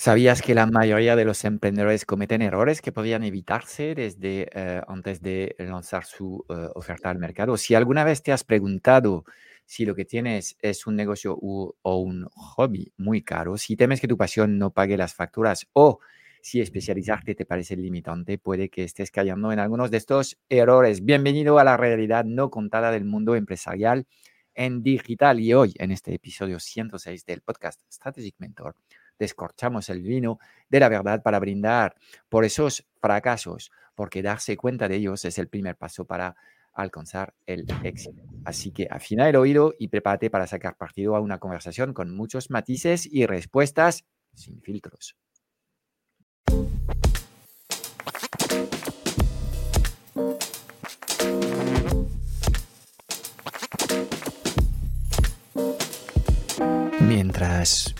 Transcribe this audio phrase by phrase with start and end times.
[0.00, 5.20] ¿Sabías que la mayoría de los emprendedores cometen errores que podían evitarse desde eh, antes
[5.22, 7.56] de lanzar su eh, oferta al mercado?
[7.56, 9.24] Si alguna vez te has preguntado
[9.66, 14.06] si lo que tienes es un negocio o un hobby muy caro, si temes que
[14.06, 15.98] tu pasión no pague las facturas o
[16.42, 21.04] si especializarte te parece limitante, puede que estés cayendo en algunos de estos errores.
[21.04, 24.06] Bienvenido a la realidad no contada del mundo empresarial
[24.54, 28.76] en digital y hoy en este episodio 106 del podcast Strategic Mentor
[29.18, 30.38] descorchamos el vino
[30.68, 31.96] de la verdad para brindar
[32.28, 36.36] por esos fracasos, porque darse cuenta de ellos es el primer paso para
[36.72, 38.22] alcanzar el éxito.
[38.44, 42.50] Así que afina el oído y prepárate para sacar partido a una conversación con muchos
[42.50, 44.04] matices y respuestas
[44.34, 45.16] sin filtros.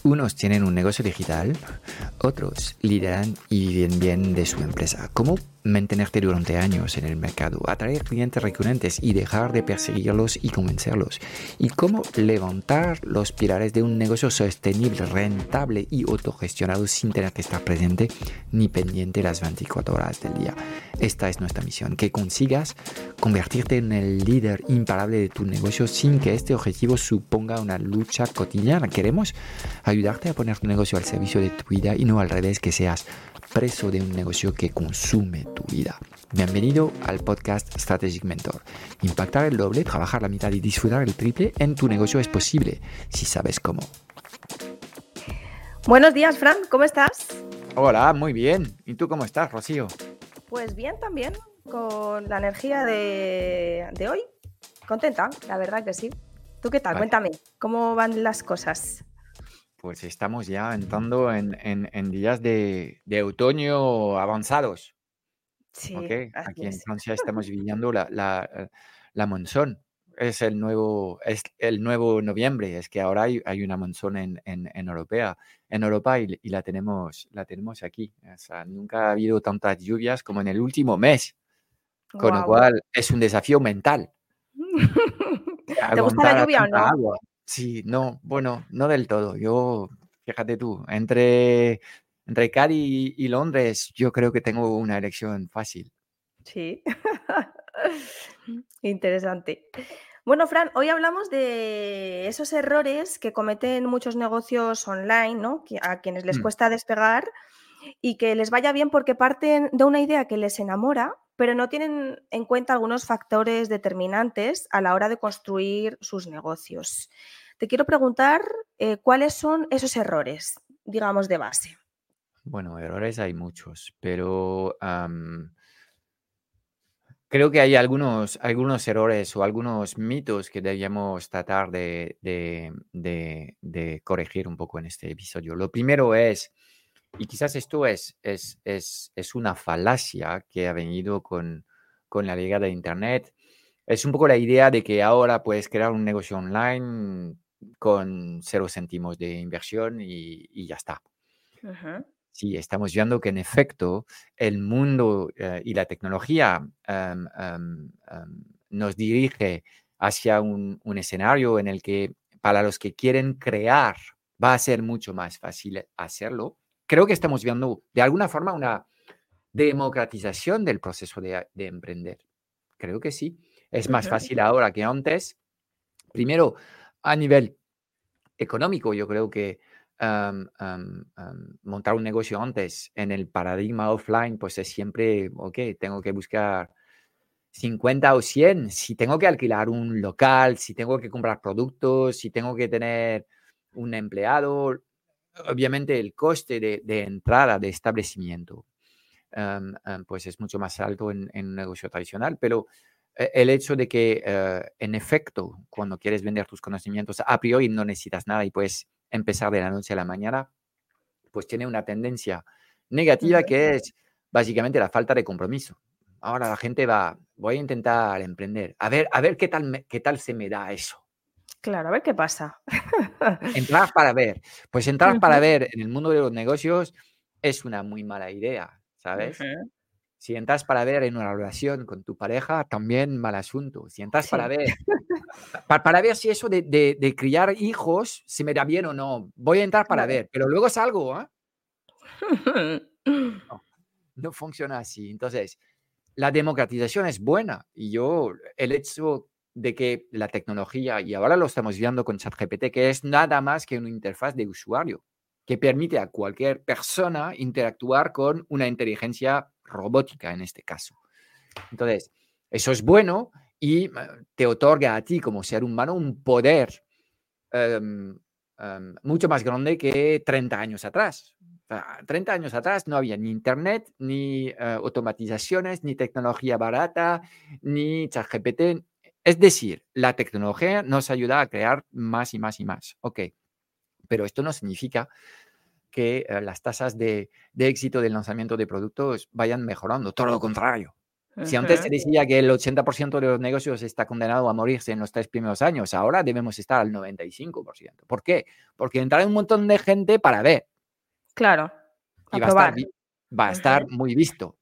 [0.04, 1.56] Unos tienen un negocio digital,
[2.18, 5.10] otros lideran y viven bien de su empresa.
[5.12, 10.50] ¿Cómo mantenerte durante años en el mercado, atraer clientes recurrentes y dejar de perseguirlos y
[10.50, 11.20] convencerlos?
[11.58, 17.42] ¿Y cómo levantar los pilares de un negocio sostenible, rentable y autogestionado sin tener que
[17.42, 18.08] estar presente
[18.52, 20.54] ni pendiente las 24 horas del día?
[20.98, 22.74] Esta es nuestra misión, que consigas
[23.20, 28.26] convertirte en el líder imparable de tu negocio sin que este objetivo suponga una lucha
[28.26, 28.88] cotidiana.
[28.88, 29.34] Queremos
[29.84, 32.72] ayudarte a poner tu negocio al servicio de tu vida y no al revés, que
[32.72, 33.06] seas
[33.58, 35.98] preso de un negocio que consume tu vida.
[36.32, 38.62] Bienvenido al podcast Strategic Mentor.
[39.02, 42.80] Impactar el doble, trabajar la mitad y disfrutar el triple en tu negocio es posible
[43.08, 43.80] si sabes cómo.
[45.88, 47.26] Buenos días, Fran, ¿cómo estás?
[47.74, 48.76] Hola, muy bien.
[48.84, 49.88] ¿Y tú cómo estás, Rocío?
[50.48, 51.32] Pues bien también,
[51.68, 54.20] con la energía de, hoy.
[54.86, 56.10] Contenta, la verdad que sí.
[56.62, 56.96] ¿Tú qué tal?
[56.96, 59.04] Cuéntame, ¿cómo van las cosas?
[59.88, 64.94] Pues estamos ya entrando en, días de, otoño avanzados.
[65.72, 65.96] Sí,
[66.34, 69.82] Aquí en Francia estamos viviendo la, la, monzón.
[70.18, 72.76] Es el nuevo, es el nuevo noviembre.
[72.76, 75.38] Es que ahora hay, hay una monzón en, en, Europea,
[75.70, 78.12] en Europa y, la, tenemos, la tenemos aquí.
[78.66, 81.34] nunca ha habido tantas lluvias como en el último mes.
[82.12, 84.12] Con lo cual es un desafío mental.
[85.94, 87.14] ¿Te gusta la lluvia o no?
[87.48, 89.34] Sí, no, bueno, no del todo.
[89.34, 89.88] Yo,
[90.26, 91.80] fíjate tú, entre,
[92.26, 95.90] entre Cádiz y, Londres, yo creo que tengo una elección fácil.
[96.44, 96.82] Sí,
[98.82, 99.64] interesante.
[100.26, 105.64] Bueno, Fran, hoy hablamos de esos errores que cometen muchos negocios online, ¿no?
[105.80, 106.42] A quienes les mm.
[106.42, 107.32] cuesta despegar
[108.00, 111.68] y que les vaya bien porque parten de una idea que les enamora, pero no
[111.68, 117.10] tienen en cuenta algunos factores determinantes a la hora de construir sus negocios.
[117.58, 118.42] Te quiero preguntar
[118.78, 121.78] eh, cuáles son esos errores, digamos, de base.
[122.44, 124.76] Bueno, errores hay muchos, pero
[127.28, 132.16] creo que hay algunos, algunos errores o algunos mitos que debíamos tratar de,
[134.02, 135.54] corregir un poco en este episodio.
[135.54, 136.52] Lo primero es,
[137.18, 141.64] y quizás esto es, es, es, una falacia que ha venido con,
[142.08, 143.32] con la llegada de Internet,
[143.86, 147.36] es un poco la idea de que ahora puedes crear un negocio online
[147.78, 151.00] con cero céntimos de inversión y, ya está.
[152.30, 154.04] Sí, estamos viendo que en efecto
[154.36, 156.68] el mundo eh, y la tecnología
[158.68, 159.64] nos dirige
[159.98, 163.96] hacia un, escenario en el que para los que quieren crear
[164.42, 166.58] va a ser mucho más fácil hacerlo.
[166.88, 168.84] Creo que estamos viendo de alguna forma una
[169.52, 172.18] democratización del proceso de, de emprender.
[172.76, 173.38] Creo que sí.
[173.70, 175.38] Es más fácil ahora que antes.
[176.12, 176.56] Primero,
[177.02, 177.56] a nivel
[178.36, 179.60] económico, yo creo que
[181.62, 186.70] montar un negocio antes en el paradigma offline, pues es siempre, ok, tengo que buscar
[187.50, 192.30] 50 o 100, si tengo que alquilar un local, si tengo que comprar productos, si
[192.30, 193.26] tengo que tener
[193.74, 194.80] un empleado,
[195.46, 198.66] obviamente el coste de, entrada de establecimiento,
[200.06, 202.66] pues es mucho más alto en, en un negocio tradicional, pero
[203.18, 207.68] e, el hecho de que, eh, en efecto, cuando quieres vender tus conocimientos, a priori
[207.68, 210.50] no necesitas nada y puedes empezar de la noche a la mañana,
[211.32, 212.44] pues tiene una tendencia
[212.90, 213.94] negativa que es
[214.30, 215.80] básicamente la falta de compromiso.
[216.20, 220.00] Ahora la gente va, voy a intentar emprender, a ver, a ver qué tal, qué
[220.00, 221.04] tal se me da eso.
[221.60, 222.60] Claro, a ver qué pasa.
[223.54, 224.40] Entrar para ver.
[224.70, 226.94] Pues entrar para ver en el mundo de los negocios
[227.42, 229.38] es una muy mala idea, ¿sabes?
[230.18, 233.88] Si entras para ver en una relación con tu pareja, también mal asunto.
[233.88, 234.66] Si entras para ver,
[235.68, 239.64] para, ver si eso de, criar hijos, si me da bien o no, voy a
[239.64, 241.28] entrar para ver, pero luego salgo, ¿eh?
[243.06, 243.64] No,
[244.16, 245.10] no funciona así.
[245.10, 245.58] Entonces,
[246.14, 251.46] la democratización es buena y yo, el hecho de que la tecnología, y ahora lo
[251.46, 255.04] estamos viendo con ChatGPT, que es nada más que una interfaz de usuario,
[255.44, 260.94] que permite a cualquier persona interactuar con una inteligencia robótica en este caso.
[261.70, 262.12] Entonces,
[262.50, 263.90] eso es bueno y eh,
[264.34, 266.82] te otorga a ti como ser humano un poder
[267.50, 268.18] em,
[268.58, 271.34] em, mucho más grande que 30 años atrás.
[272.06, 277.20] 30 años atrás no había ni internet, ni eh, automatizaciones, ni tecnología barata,
[277.60, 278.84] ni ChatGPT,
[279.24, 282.96] es decir, la tecnología nos ayuda a crear más y más y más.
[283.00, 283.20] Ok,
[284.08, 285.08] pero esto no significa
[285.90, 290.94] que eh, las tasas de, éxito del lanzamiento de productos vayan mejorando, todo lo contrario.
[291.44, 294.98] Si antes se decía que el 80% de los negocios está condenado a morirse en
[294.98, 298.06] los tres primeros años, ahora debemos estar al 95%.
[298.08, 298.44] ¿Por qué?
[298.74, 300.66] Porque entra un montón de gente para ver.
[301.34, 301.70] Claro.
[302.32, 302.74] Y va a, estar,
[303.38, 304.56] va a estar, muy visto.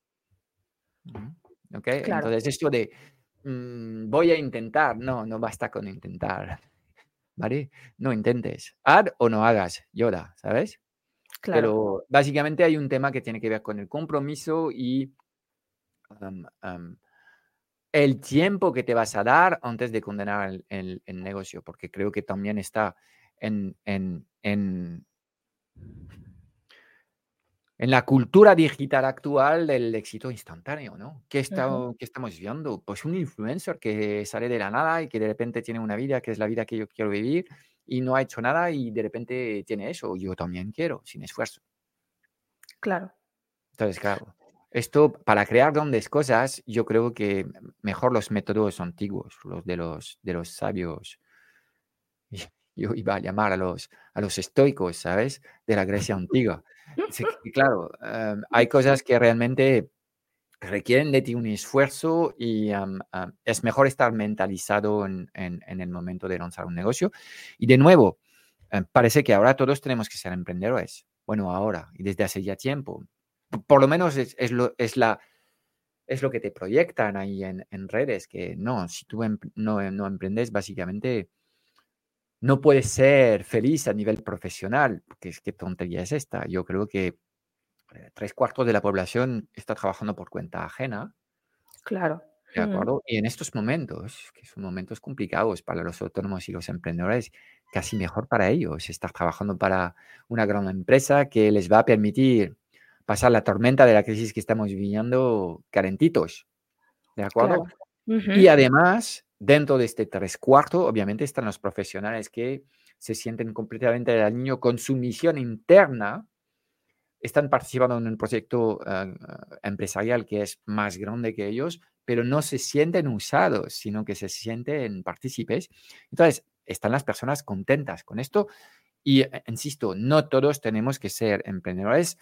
[1.74, 2.02] ¿Okay?
[2.04, 2.90] Entonces, esto de
[3.46, 4.98] Mm, voy a intentar.
[4.98, 6.60] No, no basta con intentar.
[7.36, 7.70] ¿Vale?
[7.98, 8.76] No intentes.
[8.82, 10.80] Haz o no hagas, Yoda, ¿sabes?
[11.40, 11.60] Claro.
[11.60, 15.14] Pero básicamente hay un tema que tiene que ver con el compromiso y
[17.92, 22.22] el tiempo que te vas a dar antes de condenar el, negocio, porque creo que
[22.22, 22.96] también está
[23.38, 25.06] en, en, en
[27.78, 31.24] en la cultura digital actual del éxito instantáneo, ¿no?
[31.28, 31.68] ¿Qué, está,
[31.98, 32.80] ¿Qué, estamos viendo?
[32.80, 36.22] Pues un influencer que sale de la nada y que de repente tiene una vida
[36.22, 37.46] que es la vida que yo quiero vivir
[37.84, 40.16] y no ha hecho nada y de repente tiene eso.
[40.16, 41.60] Yo también quiero, sin esfuerzo.
[42.80, 43.12] Claro.
[43.72, 44.34] Entonces, claro,
[44.70, 47.46] esto para crear grandes cosas, yo creo que
[47.82, 51.20] mejor los métodos antiguos, los de los, de los sabios.
[52.78, 55.40] Yo iba a llamar a los, a los estoicos, ¿sabes?
[55.66, 56.62] De la Grecia antigua
[57.52, 59.90] claro, em, hay cosas que realmente
[60.60, 62.70] requieren de ti un esfuerzo y
[63.44, 67.12] es mejor estar mentalizado en, el momento de lanzar un negocio.
[67.58, 68.18] Y de nuevo,
[68.70, 71.06] em, parece que ahora todos tenemos que ser emprendedores.
[71.26, 73.04] Bueno, ahora y desde hace ya tiempo.
[73.66, 75.20] Por lo menos es, lo, es, la,
[76.06, 79.22] es lo que te proyectan ahí en, redes, que no, si tú
[79.54, 81.30] no, no emprendes, básicamente
[82.46, 86.46] no puedes ser feliz a nivel profesional, porque es que tontería es esta.
[86.46, 87.18] Yo creo que
[87.92, 91.12] eh, tres cuartos de la población está trabajando por cuenta ajena.
[91.84, 92.22] Claro.
[92.54, 93.02] ¿De acuerdo?
[93.04, 97.32] Y en estos momentos, que son momentos complicados para los autónomos y los emprendedores,
[97.72, 99.94] casi mejor para ellos estar trabajando para
[100.28, 102.56] una gran empresa que les va a permitir
[103.04, 106.46] pasar la tormenta de la crisis que estamos viviendo calentitos.
[107.16, 107.64] ¿De acuerdo?
[108.06, 112.64] Y además, Dentro de este tres cuartos, obviamente, están los profesionales que
[112.98, 116.26] se sienten completamente niño con su misión interna,
[117.20, 119.14] están participando en un proyecto eh,
[119.62, 124.28] empresarial que es más grande que ellos, pero no se sienten usados, sino que se
[124.28, 125.68] sienten partícipes.
[126.10, 128.48] Entonces, están las personas contentas con esto.
[129.02, 132.16] Y, eh, insisto, no todos tenemos que ser emprendedores.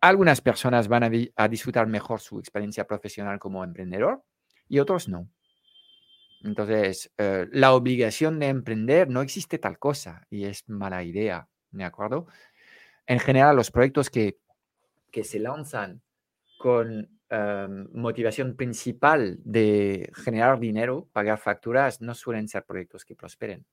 [0.00, 4.22] Algunas personas van a, a disfrutar mejor su experiencia profesional como emprendedor
[4.68, 5.28] y otros no.
[6.42, 11.84] Entonces, eh, la obligación de emprender no existe tal cosa y es mala idea, ¿de
[11.84, 12.26] acuerdo?
[13.06, 14.38] En general, los proyectos que,
[15.10, 16.02] que se lanzan
[16.58, 23.64] con em, motivación principal de generar dinero, pagar facturas, no suelen ser proyectos que prosperen.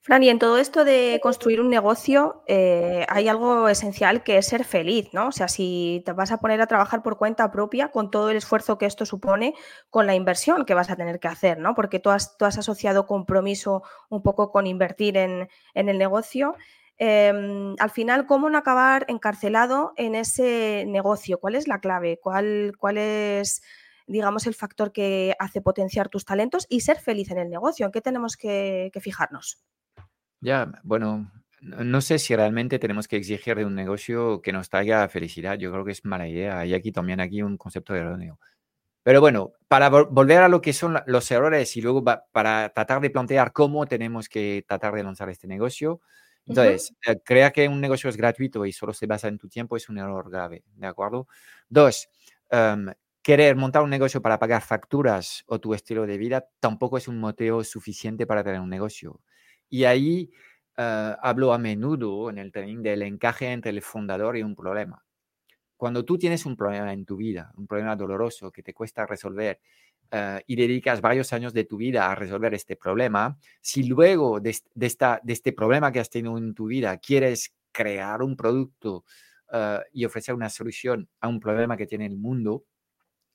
[0.00, 4.46] Fran, y en todo esto de construir un negocio eh, hay algo esencial que es
[4.46, 5.28] ser feliz, ¿no?
[5.28, 8.36] O sea, si te vas a poner a trabajar por cuenta propia con todo el
[8.36, 9.54] esfuerzo que esto supone,
[9.90, 11.74] con la inversión que vas a tener que hacer, ¿no?
[11.74, 16.54] Porque tú has, asociado compromiso un poco con invertir en, el negocio.
[16.98, 21.38] Em, al final, ¿cómo no acabar encarcelado en ese negocio?
[21.40, 22.20] ¿Cuál es la clave?
[22.22, 23.62] ¿Cuál, cuál es
[24.06, 27.86] digamos, el factor que hace potenciar tus talentos y ser feliz en el negocio?
[27.86, 29.58] ¿En qué tenemos que, fijarnos?
[30.40, 35.08] Ya, bueno, no sé si realmente tenemos que exigir de un negocio que nos traiga
[35.08, 35.58] felicidad.
[35.58, 36.58] Yo creo que es mala idea.
[36.58, 38.38] Hay aquí también aquí un concepto erróneo.
[39.02, 43.10] Pero bueno, para volver a lo que son los errores y luego para tratar de
[43.10, 46.00] plantear cómo tenemos que tratar de lanzar este negocio.
[46.44, 49.88] Entonces, uh que un negocio es gratuito y solo se basa en tu tiempo es
[49.88, 51.28] un error grave, ¿de acuerdo?
[51.68, 52.08] Dos,
[52.50, 52.92] em,
[53.26, 57.18] querer montar un negocio para pagar facturas o tu estilo de vida tampoco es un
[57.18, 59.20] motivo suficiente para tener un negocio.
[59.68, 60.30] Y ahí
[60.76, 65.04] eh, hablo a menudo en el training del encaje entre el fundador y un problema.
[65.76, 69.60] Cuando tú tienes un problema en tu vida, un problema doloroso que te cuesta resolver
[70.12, 74.56] eh, y dedicas varios años de tu vida a resolver este problema, si luego de,
[75.26, 79.04] este problema que has tenido en tu vida quieres crear un producto
[79.52, 82.62] eh, y ofrecer una solución a un problema que tiene el mundo,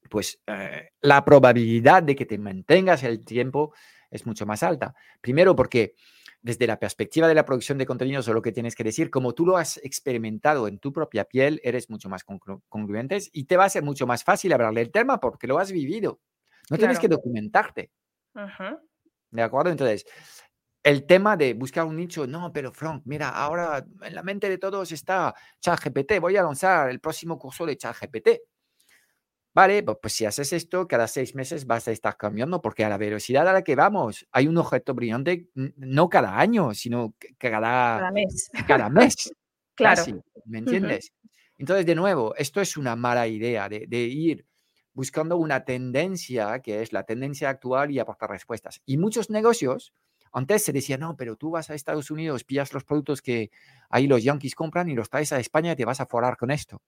[0.10, 3.74] pues eh, la probabilidad de que te mantengas el tiempo
[4.10, 4.94] es mucho más alta.
[5.22, 5.96] Primero porque
[6.42, 9.34] desde la perspectiva de la producción de contenidos o lo que tienes que decir, como
[9.34, 13.66] tú lo has experimentado en tu propia piel, eres mucho más congruente y te va
[13.66, 16.20] a ser mucho más fácil hablar del tema porque lo has vivido.
[16.70, 17.92] No tienes que documentarte.
[19.30, 19.72] ¿De acuerdo?
[19.72, 20.06] Entonces,
[20.84, 24.58] el tema de buscar un nicho, no, pero Frank, mira, ahora en la mente de
[24.58, 28.30] todos está ChatGPT, voy a lanzar el próximo curso de ChatGPT.
[29.54, 32.90] Vale, pues, pues, si haces esto, cada seis meses vas a estar cambiando, porque a
[32.90, 37.60] la velocidad a la que vamos, hay un objeto brillante no cada año, sino cada,
[37.98, 38.50] cada mes.
[38.66, 39.34] Cada mes.
[39.76, 40.04] claro.
[40.46, 41.14] ¿Me entiendes?
[41.58, 44.46] Entonces, de nuevo, esto es una mala idea de, de, ir
[44.94, 48.82] buscando una tendencia que es la tendencia actual y aportar respuestas.
[48.86, 49.94] Y muchos negocios,
[50.32, 53.52] antes se decía, no, pero tú vas a Estados Unidos, pillas los productos que
[53.90, 56.52] ahí los yankees compran y los traes a España y te vas a forrar con
[56.52, 56.82] esto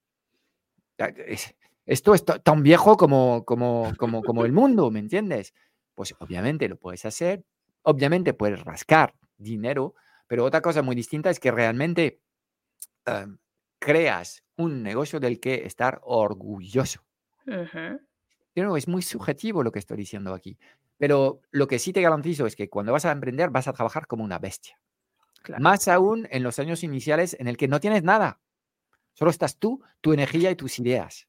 [1.86, 5.54] esto es tan viejo como, como, como, como el mundo, ¿me entiendes?
[5.96, 7.44] Pues obviamente lo puedes hacer,
[7.84, 9.96] obviamente puedes rascar dinero,
[10.28, 12.22] pero otra cosa muy distinta es que realmente
[13.06, 13.38] em,
[13.80, 17.04] creas un negocio del que estar orgulloso.
[18.78, 20.58] es muy subjetivo lo que estoy diciendo aquí,
[20.98, 24.08] pero lo que sí te garantizo es que cuando vas a emprender vas a trabajar
[24.08, 24.80] como una bestia.
[25.60, 28.40] Más aún en los años iniciales en el que no tienes nada.
[29.13, 31.28] Solo estás tú, tu energía y tus ideas.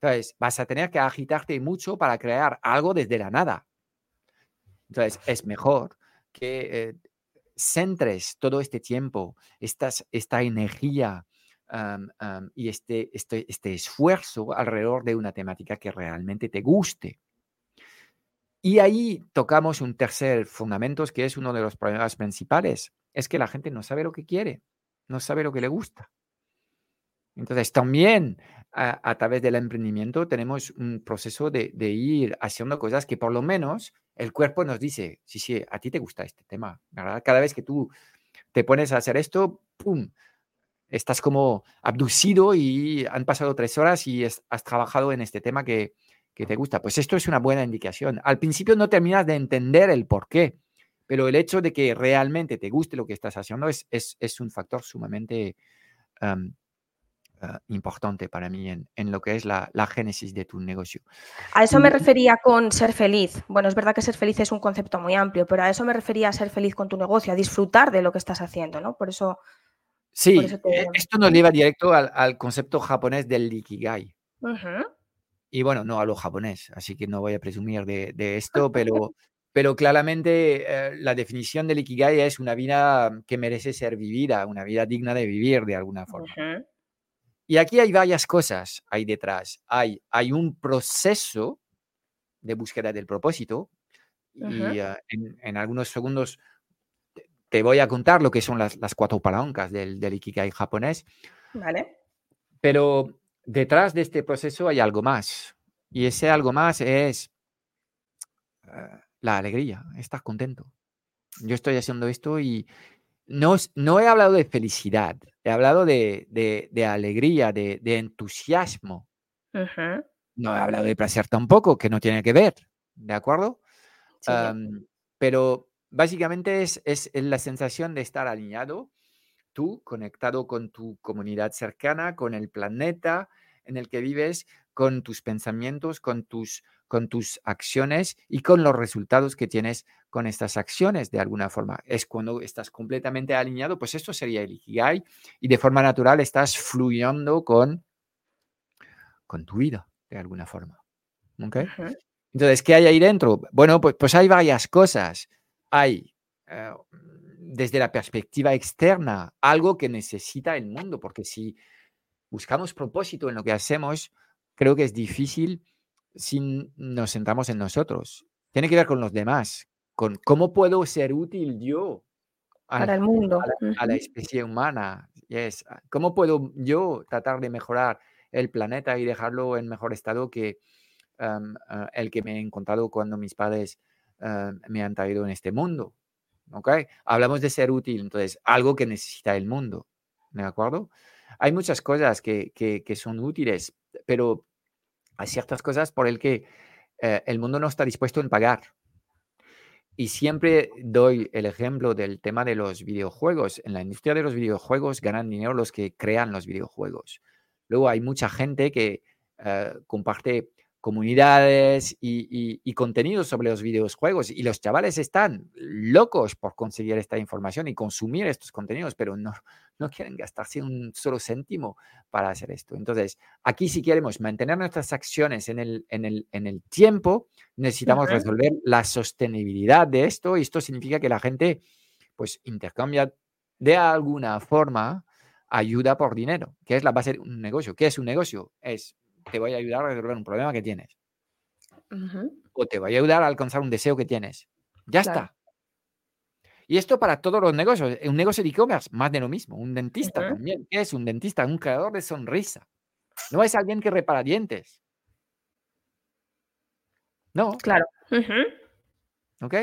[0.00, 3.66] Entonces, vas a tener que agitarte mucho para crear algo desde la nada.
[4.88, 5.96] Entonces, es mejor
[6.32, 6.94] que eh,
[7.54, 11.26] centres todo este tiempo, estas, esta energía
[12.56, 17.20] y este, este, este esfuerzo alrededor de una temática que realmente te guste.
[18.62, 23.38] Y ahí tocamos un tercer fundamento, que es uno de los problemas principales, es que
[23.38, 24.62] la gente no sabe lo que quiere,
[25.08, 26.10] no sabe lo que le gusta.
[27.36, 28.38] Entonces, también
[28.72, 33.92] a, través del emprendimiento tenemos un proceso de, ir haciendo cosas que por lo menos
[34.14, 36.80] el cuerpo nos dice, sí, sí, a ti te gusta este tema.
[37.24, 37.90] Cada vez que tú
[38.52, 40.10] te pones a hacer esto, ¡pum!
[40.88, 45.94] Estás como abducido y han pasado tres horas y has trabajado en este tema que,
[46.34, 46.80] te gusta.
[46.80, 48.18] Pues esto es una buena indicación.
[48.24, 50.56] Al principio no terminas de entender el por qué,
[51.06, 54.50] pero el hecho de que realmente te guste lo que estás haciendo es, es, un
[54.50, 55.54] factor sumamente
[57.42, 61.00] Ah, importante para mí en, lo que es la, génesis de tu negocio.
[61.54, 63.42] A eso me refería con ser feliz.
[63.48, 65.94] Bueno, es verdad que ser feliz es un concepto muy amplio, pero a eso me
[65.94, 68.94] refería a ser feliz con tu negocio, a disfrutar de lo que estás haciendo, ¿no?
[68.94, 69.38] Por eso.
[70.12, 74.14] Sí, eh, esto nos lleva directo al, concepto japonés del ikigai.
[75.50, 79.14] Y bueno, no hablo japonés, así que no voy a presumir de, esto, pero,
[79.52, 84.62] pero claramente eh, la definición del ikigai es una vida que merece ser vivida, una
[84.62, 86.34] vida digna de vivir de alguna forma.
[87.50, 89.60] Y aquí hay varias cosas ahí detrás.
[89.66, 91.58] Hay, hay un proceso
[92.40, 93.70] de búsqueda del propósito
[94.34, 96.38] y ah, en, algunos segundos
[97.48, 101.04] te voy a contar lo que son las, cuatro palancas del, del, Ikigai japonés.
[101.52, 101.96] Vale.
[102.60, 105.56] Pero detrás de este proceso hay algo más.
[105.90, 107.32] Y ese algo más es
[108.68, 110.70] ah, la alegría, estar contento.
[111.42, 112.68] Yo estoy haciendo esto y,
[113.26, 116.26] no, he hablado de felicidad, he hablado de,
[116.86, 119.08] alegría, de, entusiasmo.
[119.52, 122.54] No he hablado de placer tampoco, que no tiene que ver,
[122.94, 123.60] ¿de acuerdo?
[125.18, 128.90] pero básicamente es, es, la sensación de estar alineado,
[129.52, 133.28] tú conectado con tu comunidad cercana, con el planeta
[133.64, 138.74] en el que vives, con tus pensamientos, con tus, con tus acciones y con los
[138.74, 141.80] resultados que tienes con estas acciones de alguna forma.
[141.84, 145.04] Es cuando estás completamente alineado, pues esto sería el Ikigai
[145.40, 147.84] y de forma natural estás fluyendo con,
[149.26, 150.78] con tu vida de alguna forma.
[152.32, 153.40] Entonces, ¿qué hay ahí dentro?
[153.52, 155.28] Bueno, pues, pues hay varias cosas.
[155.70, 156.14] Hay,
[156.46, 156.72] eh,
[157.38, 161.56] desde la perspectiva externa, algo que necesita el mundo, porque si
[162.28, 164.12] buscamos propósito en lo que hacemos,
[164.60, 165.64] creo que es difícil
[166.14, 166.38] si
[166.76, 168.26] nos sentamos en nosotros.
[168.52, 172.04] Tiene que ver con los demás, con cómo puedo ser útil yo
[172.66, 173.40] para el mundo,
[173.78, 175.10] a la, especie humana.
[175.28, 175.64] Yes.
[175.88, 178.00] ¿Cómo puedo yo tratar de mejorar
[178.32, 180.58] el planeta y dejarlo en mejor estado que
[181.18, 183.78] ah, el que me he encontrado cuando mis padres
[184.68, 185.94] me han traído en este mundo?
[186.52, 186.84] ¿Okay?
[187.06, 189.86] Hablamos de ser útil, entonces, algo que necesita el mundo.
[190.32, 190.90] ¿De acuerdo?
[191.38, 193.74] Hay muchas cosas que, que, que son útiles,
[194.04, 194.44] pero
[195.20, 196.46] hay ciertas cosas por el que
[197.02, 198.60] eh, el mundo no está dispuesto en pagar.
[199.96, 203.60] y siempre doy el ejemplo del tema de los videojuegos.
[203.66, 207.20] En la industria de los videojuegos ganan dinero los que crean los videojuegos.
[207.68, 209.02] Luego hay mucha gente que
[209.44, 216.96] eh, comparte comunidades y, contenidos sobre los videojuegos y los chavales están locos por conseguir
[216.96, 219.32] esta información y consumir estos contenidos, pero no,
[219.78, 221.76] no quieren gastarse un solo céntimo
[222.08, 222.74] para hacer esto.
[222.76, 228.08] Entonces, aquí si queremos mantener nuestras acciones en el, en el, en el tiempo, necesitamos
[228.08, 231.60] resolver la sostenibilidad de esto y esto significa que la gente
[232.16, 233.12] pues intercambia
[233.58, 235.04] de alguna forma
[235.48, 237.74] ayuda por dinero, que es la base de un negocio.
[237.74, 238.52] ¿Qué es un negocio?
[238.62, 238.96] Es
[239.30, 240.96] te voy a ayudar a resolver un problema que tienes.
[242.52, 244.48] O te voy a ayudar a alcanzar un deseo que tienes.
[244.86, 245.34] Ya está.
[246.66, 247.98] Y esto para todos los negocios.
[248.04, 249.56] Un negocio de e-commerce, más de lo mismo.
[249.56, 250.66] Un dentista también.
[250.70, 251.44] ¿Qué es un dentista?
[251.44, 252.66] Un creador de sonrisa.
[253.32, 254.80] No es alguien que repara dientes.
[257.34, 257.56] No.
[257.58, 257.86] Claro.
[259.40, 259.54] ¿Ok?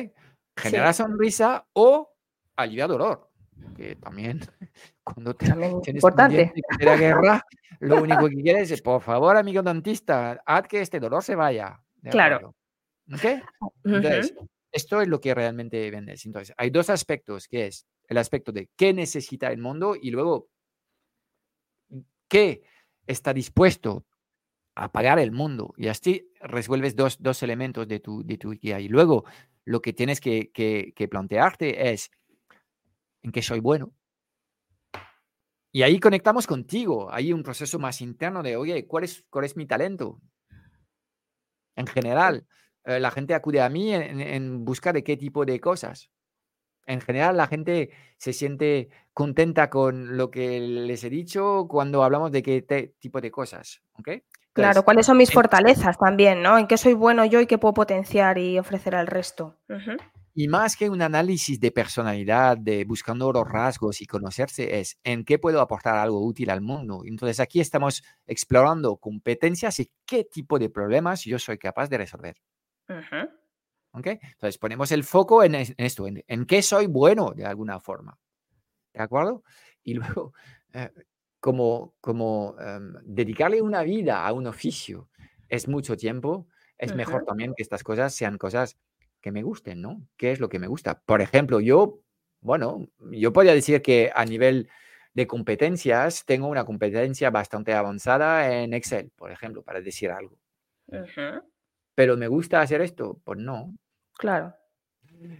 [0.57, 2.13] Genera sonrisa o
[2.57, 3.26] alivia dolor.
[3.75, 4.39] Que también,
[5.03, 6.51] cuando te, tienes importante.
[6.79, 7.45] la guerra,
[7.79, 11.79] lo único que quieres es, por favor, amigo dentista, haz que este dolor se vaya.
[12.09, 12.55] Claro.
[13.13, 13.23] ¿Ok?
[13.83, 14.33] Entonces,
[14.71, 16.25] esto es lo que realmente vendes.
[16.25, 20.49] Entonces, hay dos aspectos, que es el aspecto de qué necesita el mundo y luego
[22.27, 22.63] qué
[23.05, 24.05] está dispuesto
[24.75, 25.73] a pagar el mundo.
[25.77, 28.79] Y así resuelves dos, dos elementos de tu, de tu guía.
[28.79, 29.25] Y luego
[29.65, 32.11] lo que tienes que, que, que plantearte es
[33.21, 33.93] en qué soy bueno,
[35.77, 37.07] y ahí conectamos contigo.
[37.11, 40.19] Hay un proceso más interno de, oye, ¿cuál es, cuál es mi talento?
[41.75, 42.47] En general,
[42.83, 46.09] eh, la gente acude a mí en, busca de qué tipo de cosas.
[46.87, 52.31] En general, la gente se siente contenta con lo que les he dicho cuando hablamos
[52.31, 53.83] de qué tipo de cosas.
[53.99, 54.23] ¿okay?
[54.53, 56.41] claro, ¿cuáles son mis fortalezas también?
[56.41, 56.57] ¿no?
[56.57, 59.59] ¿En qué soy bueno yo y qué puedo potenciar y ofrecer al resto?
[60.39, 65.25] Y más que un análisis de personalidad, de buscando los rasgos y conocerse, es en
[65.25, 67.01] qué puedo aportar algo útil al mundo.
[67.05, 72.35] Entonces aquí estamos explorando competencias y qué tipo de problemas yo soy capaz de resolver.
[74.21, 78.19] Entonces ponemos el foco en, esto, en, qué soy bueno de alguna forma.
[78.93, 79.41] ¿De acuerdo?
[79.83, 80.33] Y luego,
[80.73, 80.91] eh,
[81.39, 85.09] como, como em, dedicarle una vida a un oficio
[85.49, 86.47] es mucho tiempo,
[86.77, 88.77] es mejor también que estas cosas sean cosas
[89.27, 90.07] que me gusten, ¿no?
[90.15, 91.01] ¿Qué es lo que me gusta?
[91.01, 91.99] Por ejemplo, yo,
[92.39, 94.69] bueno, yo podría decir que a nivel
[95.13, 100.39] de competencias tengo una competencia bastante avanzada en Excel, por ejemplo, para decir algo.
[101.93, 103.75] Pero me gusta hacer esto, pues no.
[104.17, 104.55] Claro.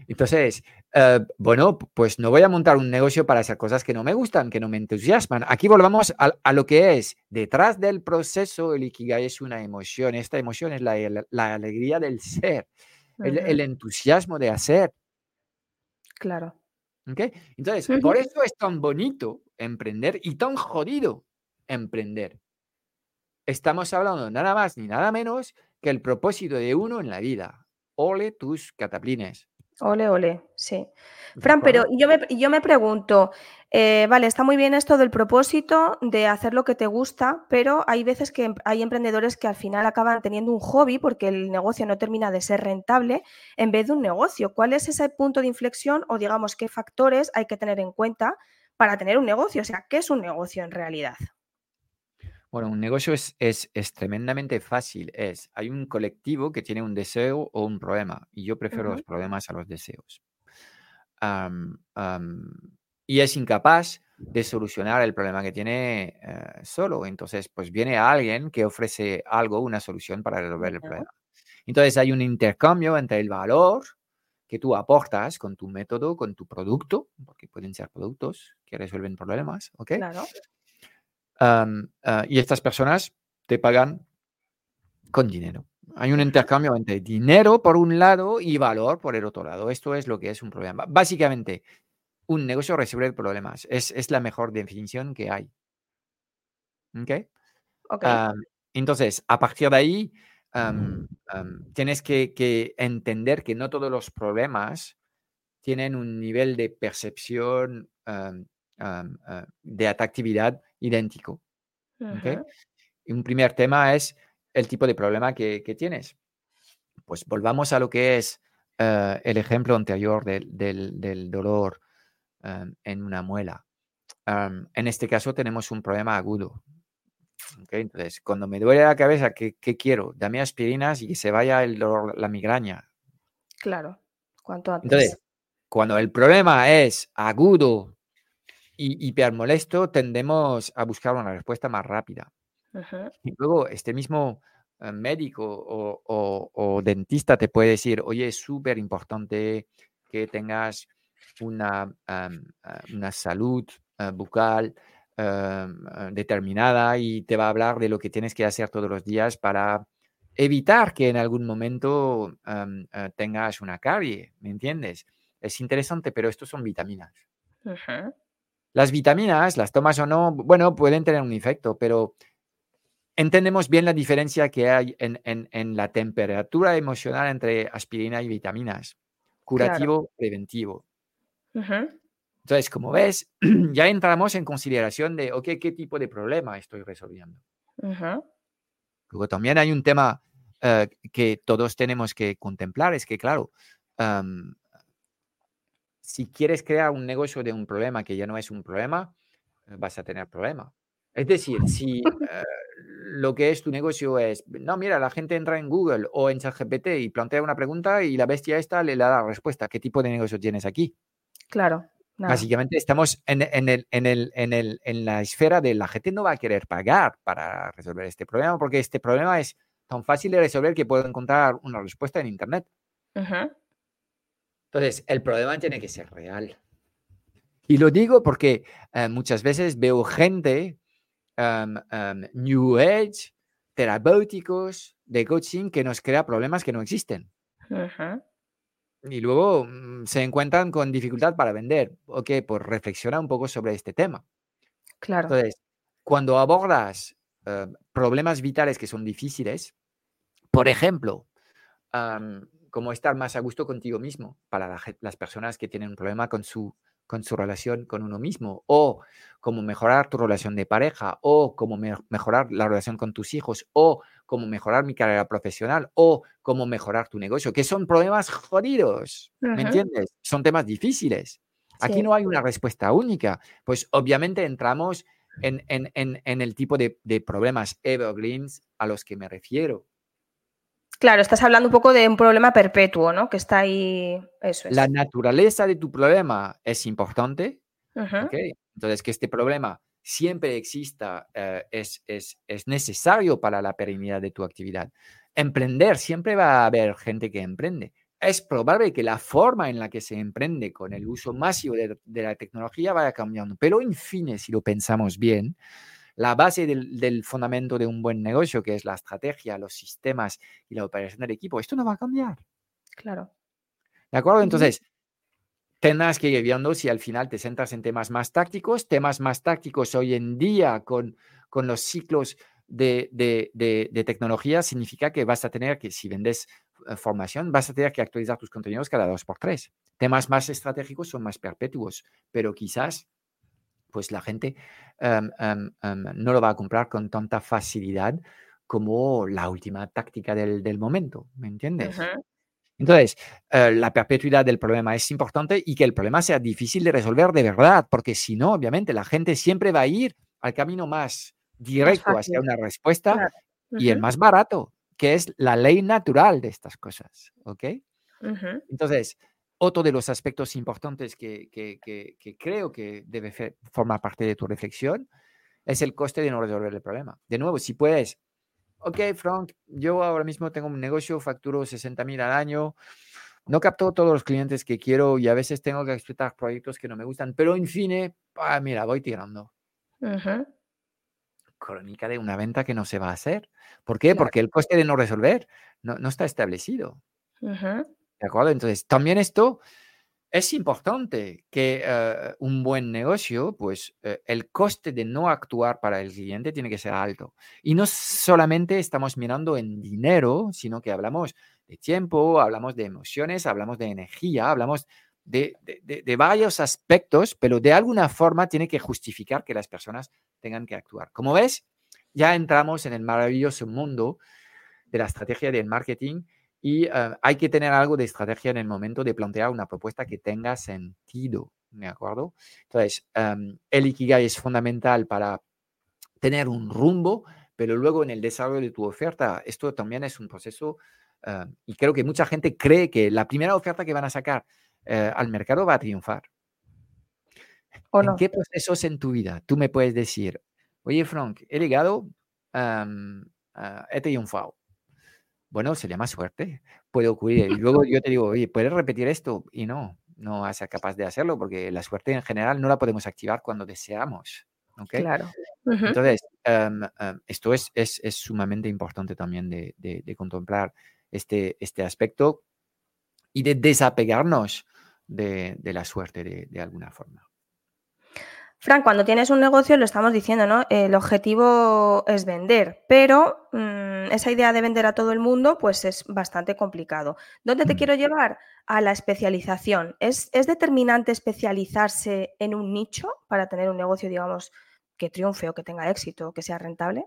[0.09, 4.03] Entonces, eh, bueno, pues no voy a montar un negocio para hacer cosas que no
[4.03, 5.45] me gustan, que no me entusiasman.
[5.47, 10.13] Aquí volvamos a, lo que es, detrás del proceso, el Ikigai es una emoción.
[10.15, 12.67] Esta emoción es la alegría del ser
[13.19, 14.93] el, entusiasmo de hacer.
[16.19, 16.59] Claro.
[17.09, 17.31] ¿Okay?
[17.57, 21.25] Entonces, por eso es tan bonito emprender y tan jodido
[21.67, 22.39] emprender.
[23.45, 27.65] Estamos hablando nada más ni nada menos que el propósito de uno en la vida.
[27.95, 29.47] Ole tus cataplines.
[29.79, 30.87] Ole, ole, sí.
[31.39, 33.31] Fran, pero yo me, yo me pregunto,
[33.69, 37.83] eh, vale, está muy bien esto del propósito de hacer lo que te gusta, pero
[37.87, 41.85] hay veces que hay emprendedores que al final acaban teniendo un hobby porque el negocio
[41.85, 43.23] no termina de ser rentable
[43.57, 44.53] en vez de un negocio.
[44.53, 48.37] ¿Cuál es ese punto de inflexión o digamos qué factores hay que tener en cuenta
[48.77, 49.61] para tener un negocio?
[49.61, 51.15] O sea, ¿qué es un negocio en realidad?
[52.49, 55.11] Bueno, un negocio es, es, tremendamente fácil.
[55.13, 59.03] Es, hay un colectivo que tiene un deseo o un problema, y yo prefiero los
[59.03, 60.23] problemas a los deseos.
[63.07, 67.05] Y es incapaz de solucionar el problema que tiene eh, solo.
[67.05, 71.09] Entonces, pues viene alguien que ofrece algo, una solución para resolver el problema.
[71.65, 73.83] Entonces, hay un intercambio entre el valor
[74.47, 79.15] que tú aportas con tu método, con tu producto, porque pueden ser productos que resuelven
[79.15, 79.93] problemas, ¿ok?
[79.95, 80.23] Claro.
[81.39, 83.13] Ah, y estas personas
[83.45, 84.05] te pagan
[85.11, 85.65] con dinero.
[85.95, 89.69] Hay un intercambio entre dinero por un lado y valor por el otro lado.
[89.69, 90.85] Esto es lo que es un problema.
[90.87, 91.63] Básicamente,
[92.27, 93.67] un negocio resuelve problemas.
[93.69, 95.49] Es, es la mejor definición que hay.
[96.95, 97.27] ¿Ok?
[98.73, 100.13] entonces, a partir de ahí,
[101.73, 104.97] tienes que, que, entender que no todos los problemas
[105.61, 107.89] tienen un nivel de percepción
[108.79, 109.03] Ah,
[109.63, 111.41] de atractividad idéntico.
[113.07, 114.15] un primer tema es
[114.53, 116.15] el tipo de problema que, tienes.
[117.05, 118.39] Pues volvamos a lo que es
[118.77, 121.81] eh, el ejemplo anterior del, dolor
[122.43, 123.65] en una muela.
[124.25, 126.63] en este caso tenemos un problema agudo.
[127.71, 130.13] Entonces, cuando me duele la cabeza, ¿qué, quiero?
[130.15, 132.89] Dame aspirinas y que se vaya el dolor, la migraña.
[133.59, 133.99] Claro.
[134.43, 134.91] Cuanto antes.
[134.91, 135.19] Entonces,
[135.69, 137.95] cuando el problema es agudo
[138.75, 142.31] y hipermolesto, tendemos a buscar una respuesta más rápida.
[143.23, 144.41] Y luego este mismo
[144.79, 145.43] eh, médico
[146.05, 149.67] o, dentista te puede decir, oye, es súper importante
[150.09, 150.87] que tengas
[151.41, 152.29] una, eh,
[152.93, 153.65] una salud
[153.97, 154.73] eh, bucal
[156.11, 159.35] determinada y te va a hablar de lo que tienes que hacer todos los días
[159.35, 159.87] para
[160.35, 162.37] evitar que en algún momento
[163.15, 165.07] tengas una carie, ¿me entiendes?
[165.41, 167.11] Es interesante, pero estos son vitaminas.
[168.73, 172.15] Las vitaminas, las tomas o no, bueno, pueden tener un efecto, pero
[173.15, 178.97] entendemos bien la diferencia que hay en, la temperatura emocional entre aspirina y vitaminas,
[179.43, 180.85] curativo, preventivo.
[181.53, 183.29] Entonces, como ves,
[183.73, 187.37] ya entramos en consideración de, ok, ¿qué tipo de problema estoy resolviendo?
[189.09, 190.21] Luego también hay un tema
[190.61, 193.51] eh, que todos tenemos que contemplar, es que, claro,
[196.01, 199.13] si quieres crear un negocio de un problema que ya no es un problema,
[199.67, 200.73] eh, vas a tener problema.
[201.13, 202.43] Es decir, si eh,
[202.77, 206.39] lo que es tu negocio es, no, mira, la gente entra en Google o en
[206.39, 209.67] ChatGPT y plantea una pregunta y la bestia esta le da la respuesta.
[209.67, 210.95] ¿Qué tipo de negocio tienes aquí?
[211.47, 211.85] Claro.
[212.17, 213.49] Básicamente estamos en, el,
[213.91, 217.19] en, el, en, el, en la esfera de la gente no va a querer pagar
[217.23, 219.55] para resolver este problema porque este problema es
[219.85, 222.65] tan fácil de resolver que puedo encontrar una respuesta en Internet.
[223.13, 226.57] Entonces, el problema tiene que ser real.
[227.67, 230.77] Y lo digo porque eh, muchas veces veo gente,
[231.35, 231.75] em,
[232.33, 233.33] New Age,
[233.73, 237.29] terapéuticos, de coaching, que nos crea problemas que no existen.
[239.03, 241.95] Y luego mm, se encuentran con dificultad para vender.
[242.05, 244.25] Ok, pues reflexiona un poco sobre este tema.
[244.99, 245.27] Claro.
[245.27, 245.61] Entonces,
[246.03, 249.75] cuando abordas em, problemas vitales que son difíciles,
[250.51, 251.27] por ejemplo,
[252.69, 256.43] como estar más a gusto contigo mismo para las personas que tienen un problema con
[256.43, 256.75] su,
[257.07, 259.01] con su relación con uno mismo, o
[259.39, 261.77] cómo mejorar tu relación de pareja, o cómo
[262.09, 267.07] mejorar la relación con tus hijos, o cómo mejorar mi carrera profesional, o cómo mejorar
[267.07, 270.13] tu negocio, que son problemas jodidos, ¿me entiendes?
[270.21, 271.39] Son temas difíciles.
[271.79, 275.05] Aquí no hay una respuesta única, pues obviamente entramos
[275.41, 279.85] en, en, el tipo de, de problemas evergreens a los que me refiero.
[280.99, 283.29] Claro, estás hablando un poco de un problema perpetuo, ¿no?
[283.29, 284.19] Que está ahí.
[284.41, 284.75] Eso es.
[284.75, 287.61] La naturaleza de tu problema es importante.
[287.93, 294.31] Entonces, que este problema siempre exista eh, es, es, es, necesario para la perennidad de
[294.31, 294.89] tu actividad.
[295.35, 297.91] Emprender, siempre va a haber gente que emprende.
[298.19, 301.97] Es probable que la forma en la que se emprende con el uso masivo de,
[302.05, 305.55] de la tecnología vaya cambiando, pero en fin, si lo pensamos bien,
[306.17, 310.73] la base del, fundamento de un buen negocio, que es la estrategia, los sistemas y
[310.73, 312.37] la operación del equipo, esto no va a cambiar.
[312.95, 313.31] Claro.
[314.11, 314.41] ¿De acuerdo?
[314.41, 314.81] Entonces,
[315.79, 319.43] tendrás que ir viendo si al final te centras en temas más tácticos, temas más
[319.43, 321.15] tácticos hoy en día con,
[321.49, 323.09] con los ciclos de,
[323.53, 326.47] de, tecnología, significa que vas a tener que, si vendes
[326.87, 329.71] eh, formación, vas a tener que actualizar tus contenidos cada dos por tres.
[329.97, 333.07] Temas más estratégicos son más perpetuos, pero quizás
[333.91, 334.55] pues la gente
[334.99, 338.19] em, em, em, no lo va a comprar con tanta facilidad
[338.65, 341.97] como la última táctica del, momento, ¿me entiendes?
[342.77, 343.15] Entonces,
[343.49, 347.31] eh, la perpetuidad del problema es importante y que el problema sea difícil de resolver
[347.31, 351.33] de verdad, porque si no, obviamente, la gente siempre va a ir al camino más
[351.57, 353.29] directo hacia una respuesta
[353.71, 357.63] y el más barato, que es la ley natural de estas cosas, ¿ok?
[358.69, 359.17] Entonces,
[359.57, 361.49] otro de los aspectos importantes que,
[362.39, 365.09] creo que debe formar parte de tu reflexión
[365.65, 367.19] es el coste de no resolver el problema.
[367.27, 368.19] De nuevo, si puedes,
[368.79, 372.75] ok, Frank, yo ahora mismo tengo un negocio, facturo 60 mil al año,
[373.47, 376.87] no capto todos los clientes que quiero y a veces tengo que explotar proyectos que
[376.87, 379.53] no me gustan, pero en fin, ah, mira, voy tirando.
[381.57, 383.49] Crónica de una venta que no se va a hacer.
[383.83, 384.15] ¿Por qué?
[384.15, 385.47] Porque el coste de no resolver
[385.81, 387.01] no, está establecido.
[388.19, 388.49] ¿De acuerdo?
[388.49, 389.59] Entonces, también esto
[390.31, 396.01] es importante que eh, un buen negocio, pues eh, el coste de no actuar para
[396.01, 397.33] el cliente tiene que ser alto.
[397.63, 401.33] Y no solamente estamos mirando en dinero, sino que hablamos
[401.67, 404.87] de tiempo, hablamos de emociones, hablamos de energía, hablamos
[405.23, 410.65] de, de, varios aspectos, pero de alguna forma tiene que justificar que las personas tengan
[410.65, 411.11] que actuar.
[411.11, 411.65] Como ves,
[412.13, 414.19] ya entramos en el maravilloso mundo
[414.85, 416.23] de la estrategia del marketing
[416.67, 416.89] y eh,
[417.21, 420.57] hay que tener algo de estrategia en el momento de plantear una propuesta que tenga
[420.57, 422.33] sentido, ¿de acuerdo?
[422.63, 425.41] Entonces, em, el Ikigai es fundamental para
[426.19, 427.23] tener un rumbo,
[427.55, 430.77] pero luego en el desarrollo de tu oferta, esto también es un proceso
[431.25, 434.45] eh, y creo que mucha gente cree que la primera oferta que van a sacar
[434.85, 436.23] eh, al mercado va a triunfar.
[437.93, 440.41] ¿En qué procesos en tu vida tú me puedes decir,
[440.83, 442.09] oye Frank, he llegado,
[442.53, 443.23] um,
[443.89, 444.56] he triunfado?
[445.49, 447.51] Bueno, se llama suerte, puede ocurrir.
[447.51, 449.45] Y luego yo te digo, oye, ¿puedes repetir esto?
[449.51, 452.67] Y no, no vas a ser capaz de hacerlo porque la suerte en general no
[452.67, 454.47] la podemos activar cuando deseamos.
[454.77, 455.01] ¿okay?
[455.01, 455.29] Claro.
[455.65, 460.73] Entonces, em, em, esto es, es, es, sumamente importante también de, de, contemplar
[461.11, 462.43] este, este aspecto
[463.33, 464.65] y de desapegarnos
[465.07, 467.26] de, de la suerte de, alguna forma.
[468.59, 470.65] Fran, cuando tienes un negocio, lo estamos diciendo, ¿no?
[470.69, 475.85] El objetivo es vender, pero mm, esa idea de vender a todo el mundo, pues
[475.85, 477.17] es bastante complicado.
[477.43, 477.77] ¿Dónde te mm.
[477.77, 478.39] quiero llevar?
[478.65, 479.95] A la especialización.
[479.99, 484.51] ¿Es, ¿Es, determinante especializarse en un nicho para tener un negocio, digamos,
[484.97, 487.05] que triunfe o que tenga éxito o que sea rentable?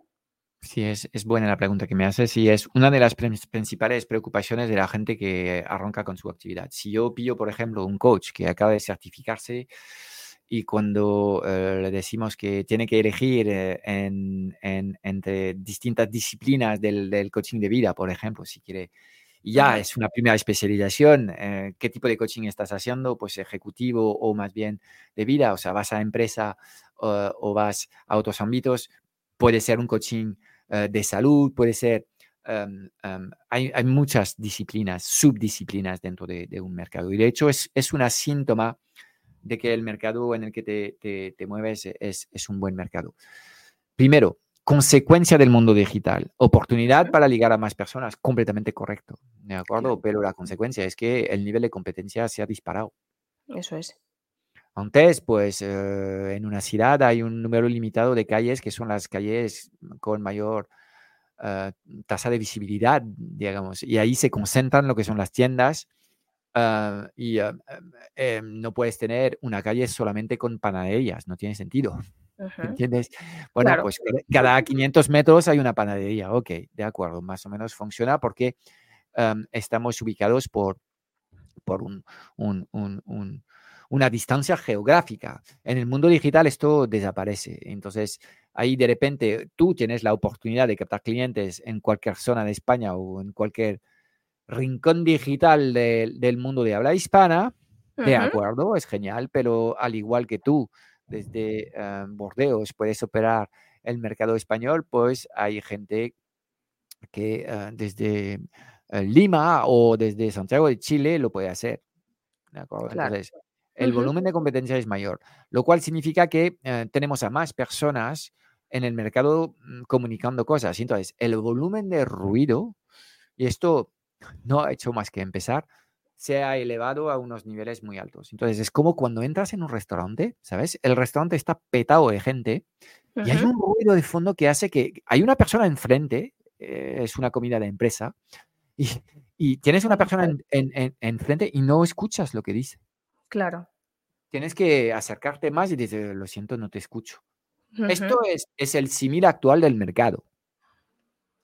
[0.63, 4.07] Sí, es, es, buena la pregunta que me haces y es una de las principales
[4.07, 6.69] preocupaciones de la gente que arranca con su actividad.
[6.71, 9.69] Si yo pillo, por ejemplo, un coach que acaba de certificarse
[10.53, 14.59] y cuando eh, le decimos que tiene que elegir eh, en,
[15.01, 18.91] entre distintas disciplinas del, del, coaching de vida, por ejemplo, si quiere,
[19.45, 23.17] y ya es una primera especialización, eh, ¿qué tipo de coaching estás haciendo?
[23.17, 24.81] Pues ejecutivo o más bien
[25.15, 26.57] de vida, o sea, vas a empresa
[26.97, 28.91] o vas a otros ámbitos,
[29.37, 30.35] puede ser un coaching
[30.69, 32.07] eh, de salud, puede ser...
[32.45, 37.13] Em, em, hay, hay, muchas disciplinas, subdisciplinas dentro de, un mercado.
[37.13, 38.79] Y de hecho es, es una síntoma
[39.42, 42.74] de que el mercado en el que te, te, te mueves es, es, un buen
[42.74, 43.14] mercado.
[43.96, 50.00] Primero, consecuencia del mundo digital, oportunidad para ligar a más personas, completamente correcto, ¿de acuerdo?
[50.00, 52.92] Pero la consecuencia es que el nivel de competencia se ha disparado.
[53.48, 54.00] Eso es.
[54.74, 59.09] Antes, pues eh, en una ciudad hay un número limitado de calles que son las
[59.09, 60.68] calles con mayor
[61.42, 61.72] eh,
[62.07, 65.88] tasa de visibilidad, digamos, y ahí se concentran lo que son las tiendas.
[66.55, 71.99] Ah, y em, no puedes tener una calle solamente con panaderías, no tiene sentido.
[72.89, 73.11] ¿Entiendes?
[73.55, 74.01] Bueno, pues
[74.33, 76.33] cada 500 metros hay una panadería.
[76.33, 78.57] Ok, de acuerdo, más o menos funciona porque
[79.15, 80.79] em, estamos ubicados por,
[81.65, 82.05] por un,
[82.37, 83.45] un, un
[83.91, 85.43] una distancia geográfica.
[85.65, 87.59] En el mundo digital esto desaparece.
[87.63, 88.21] Entonces,
[88.55, 92.95] ahí de repente tú tienes la oportunidad de captar clientes en cualquier zona de España
[92.95, 93.81] o en cualquier
[94.51, 97.55] rincón digital del mundo de habla hispana.
[97.97, 100.71] De acuerdo, es genial, pero al igual que tú,
[101.07, 103.51] desde uh, Bordeos puedes operar
[103.83, 106.15] el mercado español, pues hay gente
[107.11, 108.41] que ah, desde
[108.89, 111.83] eh, Lima o desde Santiago de Chile lo puede hacer.
[112.53, 112.91] ¿De acuerdo?
[112.91, 113.33] Entonces,
[113.75, 118.35] el volumen de competencia es mayor, lo cual significa que eh, tenemos a más personas
[118.69, 120.79] en el mercado mm, comunicando cosas.
[120.81, 122.77] Entonces, el volumen de ruido,
[123.37, 123.91] y esto
[124.44, 125.66] no ha hecho más que empezar,
[126.20, 128.30] se ha elevado a unos niveles muy altos.
[128.33, 130.78] Entonces, es como cuando entras en un restaurante, ¿sabes?
[130.83, 132.66] El restaurante está petado de gente
[133.16, 137.16] y hay un ruido de fondo que hace que hay una persona enfrente, eh, es
[137.16, 138.14] una comida de empresa,
[139.38, 142.78] y, tienes una persona en, enfrente y no escuchas lo que dice.
[143.30, 143.70] Claro.
[144.28, 147.22] Tienes que acercarte más y decir, lo siento, no te escucho.
[147.88, 150.24] Esto es, es, el símil actual del mercado.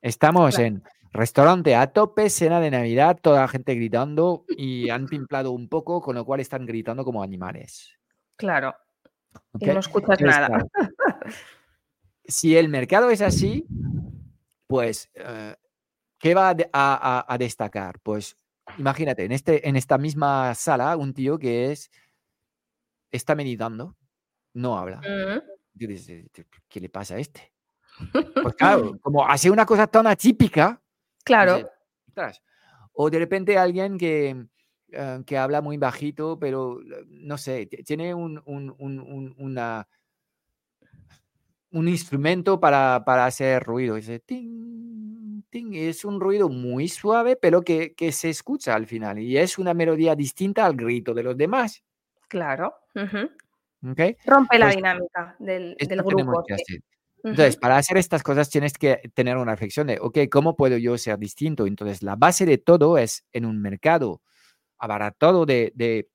[0.02, 0.82] Estamos en
[1.16, 6.00] restaurante a tope, cena de Navidad, toda la gente gritando y han pimplado un poco,
[6.00, 7.96] con lo cual están gritando como animales.
[8.36, 8.74] Claro.
[9.58, 10.64] Y no escuchas nada.
[12.24, 13.66] si el mercado es así,
[14.66, 15.54] pues, eh,
[16.18, 18.00] ¿qué va a, destacar?
[18.02, 18.36] Pues
[18.78, 21.90] imagínate, en, este, en esta misma sala, un tío que es,
[23.10, 23.96] está meditando,
[24.54, 25.00] no habla.
[26.68, 27.52] ¿qué le pasa a este?
[28.42, 30.80] Pues claro, como hace una cosa tan atípica.
[31.26, 31.68] Claro.
[32.92, 34.46] o de repente alguien que,
[34.92, 39.88] eh, que habla muy bajito, pero no sé, tiene un, un, un, una,
[41.72, 43.96] un instrumento para, para hacer ruido.
[43.96, 45.42] Dice, ting,
[45.74, 50.14] es un ruido muy suave, pero que, se escucha al final y es una melodía
[50.14, 51.82] distinta al grito de los demás.
[52.28, 52.74] Claro.
[52.94, 56.44] Rompe la pues dinámica del, grupo.
[57.30, 60.96] Entonces, para hacer estas cosas tienes que tener una reflexión de, ok, ¿cómo puedo yo
[60.96, 61.66] ser distinto?
[61.66, 64.22] Entonces, la base de todo es en un mercado
[64.78, 66.08] abaratado de, de,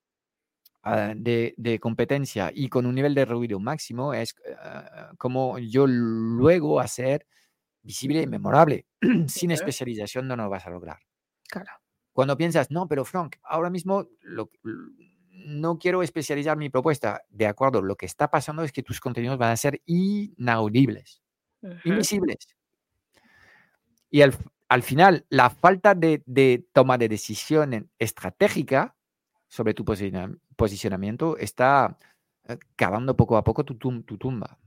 [0.82, 6.80] ah, de, competencia y con un nivel de ruido máximo, es uh, como yo luego
[6.80, 7.26] hacer
[7.82, 8.86] visible y memorable.
[9.28, 10.98] Sin especialización no lo vas a lograr.
[11.48, 11.70] Claro.
[12.12, 14.06] Cuando piensas, no, pero Frank, ahora mismo
[15.44, 17.22] no quiero especializar mi propuesta.
[17.30, 21.22] De acuerdo, lo que está pasando es que tus contenidos van a ser inaudibles,
[21.84, 22.38] invisibles.
[24.10, 24.34] Y al,
[24.68, 28.94] al final, la falta de, toma de decisión estratégica
[29.48, 31.98] sobre tu posicionamiento está
[32.48, 34.58] eh, cavando poco a poco tu, tu tumba.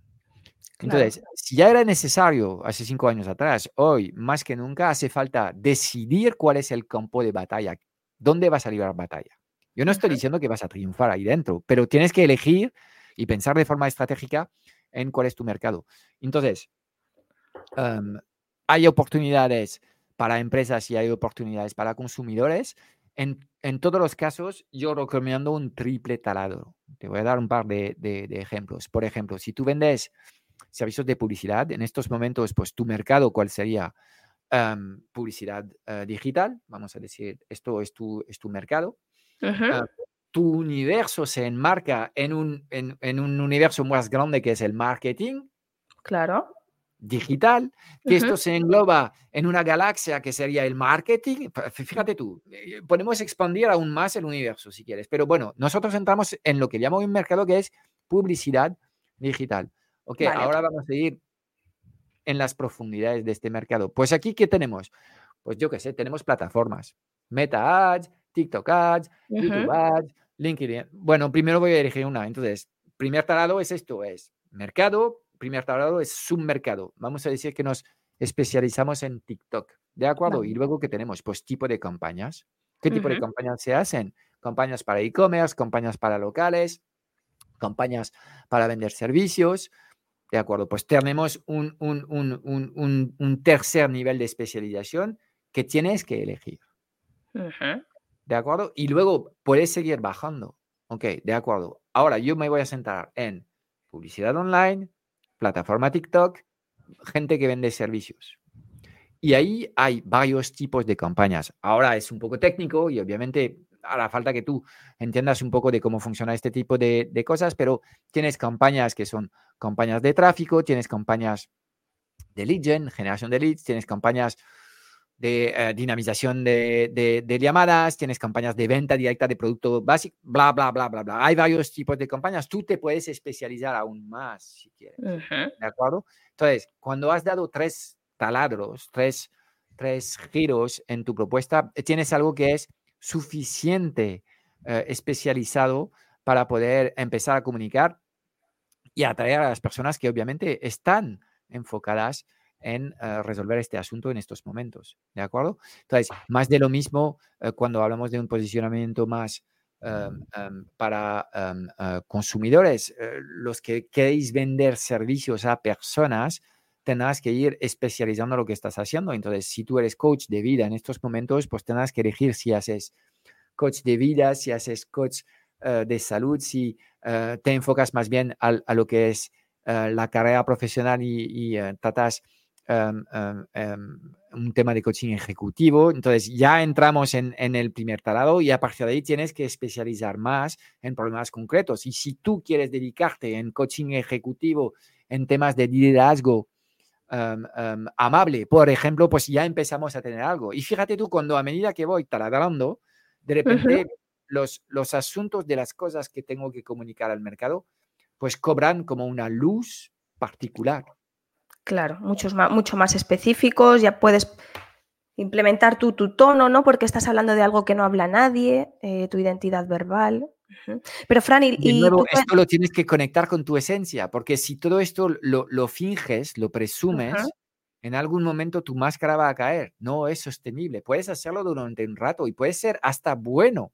[0.80, 5.52] Entonces, si ya era necesario hace cinco años atrás, hoy más que nunca hace falta
[5.56, 7.76] decidir cuál es el campo de batalla,
[8.18, 9.38] dónde vas a librar batalla.
[9.76, 12.74] Yo no estoy diciendo que vas a triunfar ahí dentro, pero tienes que elegir
[13.16, 14.50] y pensar de forma estratégica
[14.92, 15.86] en cuál es tu mercado.
[16.22, 16.70] Entonces,
[17.76, 18.18] em,
[18.68, 19.82] hay oportunidades
[20.16, 22.76] para empresas y hay oportunidades para consumidores.
[23.18, 23.40] En,
[23.80, 26.76] todos los casos, yo recomiendo un triple taladro.
[26.98, 28.90] Te voy a dar un par de, ejemplos.
[28.90, 30.12] Por ejemplo, si tú vendes
[30.72, 33.94] servicios de publicidad, en estos momentos, pues tu mercado, ¿cuál sería?
[34.52, 38.98] Em, publicidad eh, digital, vamos a decir, esto es tu, es tu mercado.
[39.42, 39.86] Ah,
[40.32, 44.74] tu universo se enmarca en un, en, en un universo más grande que es el
[44.74, 45.48] marketing.
[46.04, 46.56] Claro
[47.08, 47.72] digital,
[48.04, 51.50] que esto se engloba en una galaxia que sería el marketing.
[51.72, 56.38] Fíjate tú, eh, podemos expandir aún más el universo si quieres, pero bueno, nosotros entramos
[56.44, 57.72] en lo que llamo un mercado que es
[58.08, 58.78] publicidad
[59.18, 59.70] digital.
[60.06, 61.20] Ok, ahora vamos a ir
[62.26, 63.90] en las profundidades de este mercado.
[63.90, 64.92] Pues aquí, ¿qué tenemos?
[65.44, 66.96] Pues yo qué sé, tenemos plataformas,
[67.30, 70.88] Meta Ads, TikTok Ads, YouTube Ads, LinkedIn.
[70.92, 72.28] Bueno, primero voy a elegir una.
[72.28, 76.94] Entonces, primer talado es esto, es mercado, primer tablado es submercado.
[76.98, 77.84] Vamos a decir que nos
[78.20, 79.72] especializamos en TikTok.
[79.96, 80.44] ¿De acuerdo?
[80.44, 81.24] Y luego, ¿qué tenemos?
[81.24, 82.46] Pues tipo de campañas.
[82.82, 84.14] ¿Qué tipo de campañas se hacen?
[84.42, 86.82] Campañas para e-commerce, campañas para locales,
[87.58, 88.12] campañas
[88.50, 89.72] para vender servicios.
[90.32, 90.68] ¿De acuerdo?
[90.68, 95.20] Pues tenemos un, un, tercer nivel de especialización
[95.52, 96.60] que tienes que elegir.
[98.26, 98.74] ¿De acuerdo?
[98.76, 100.58] Y luego puedes seguir bajando.
[100.88, 101.82] Ok, de acuerdo.
[101.94, 103.48] Ahora yo me voy a centrar en
[103.90, 104.90] publicidad online,
[105.38, 106.40] plataforma TikTok,
[107.06, 108.38] gente que vende servicios.
[109.22, 111.54] Y ahí hay varios tipos de campañas.
[111.62, 114.64] Ahora es un poco técnico y obviamente hará falta que tú
[115.00, 119.32] entiendas un poco de cómo funciona este tipo de, cosas, pero tienes campañas que son
[119.60, 121.50] campañas de tráfico, tienes campañas
[122.34, 124.38] de lead gen, generación de leads, tienes campañas
[125.18, 130.72] de eh, dinamización de, llamadas, tienes campañas de venta directa de producto básico, bla, bla,
[130.72, 131.26] bla, bla, bla.
[131.26, 132.50] Hay varios tipos de campañas.
[132.50, 134.98] Tú te puedes especializar aún más si quieres.
[135.00, 136.06] ¿De acuerdo?
[136.32, 139.32] Entonces, cuando has dado tres taladros, tres,
[139.76, 142.68] tres giros en tu propuesta, eh, tienes algo que es
[143.00, 144.24] suficiente
[144.66, 145.92] eh, especializado
[146.24, 148.00] para poder empezar a comunicar
[148.94, 152.26] y atraer a las personas que obviamente están enfocadas
[152.60, 154.98] en eh, resolver este asunto en estos momentos.
[155.14, 155.60] ¿De acuerdo?
[155.82, 159.44] Entonces, más de lo mismo eh, cuando hablamos de un posicionamiento más
[159.82, 166.42] em, para em, eh, consumidores, los que queréis vender servicios a personas,
[166.84, 169.14] tendrás que ir especializando lo que estás haciendo.
[169.14, 172.54] Entonces, si tú eres coach de vida en estos momentos, pues tendrás que elegir si
[172.54, 172.94] haces
[173.56, 175.22] coach de vida, si haces coach
[175.62, 179.32] de salud, si te enfocas más bien a, lo que es
[179.66, 182.22] la carrera profesional y tratas
[182.68, 184.00] Em, em, em,
[184.34, 185.92] un tema de coaching ejecutivo.
[185.92, 190.18] Entonces ya entramos en, el primer talado y a partir de ahí tienes que especializar
[190.18, 191.86] más en problemas concretos.
[191.86, 194.74] Y si tú quieres dedicarte en coaching ejecutivo
[195.10, 196.48] en temas de liderazgo
[197.98, 200.52] amable, por ejemplo, pues ya empezamos a tener algo.
[200.52, 202.82] Y fíjate tú, cuando a medida que voy taladrando,
[203.22, 203.86] de repente
[204.28, 207.68] los, los asuntos de las cosas que tengo que comunicar al mercado,
[208.18, 210.84] pues cobran como una luz particular.
[211.66, 214.32] Claro, muchos más, mucho más específicos, ya puedes
[215.18, 216.64] implementar tu, tu tono, ¿no?
[216.64, 220.30] Porque estás hablando de algo que no habla nadie, eh, tu identidad verbal.
[221.08, 225.10] Pero Fran, y, esto lo tienes que conectar con tu esencia, porque si todo esto
[225.22, 227.16] lo, finges, lo presumes,
[227.82, 229.74] en algún momento tu máscara va a caer.
[229.80, 230.84] No es sostenible.
[230.84, 233.72] Puedes hacerlo durante un rato y puede ser hasta bueno,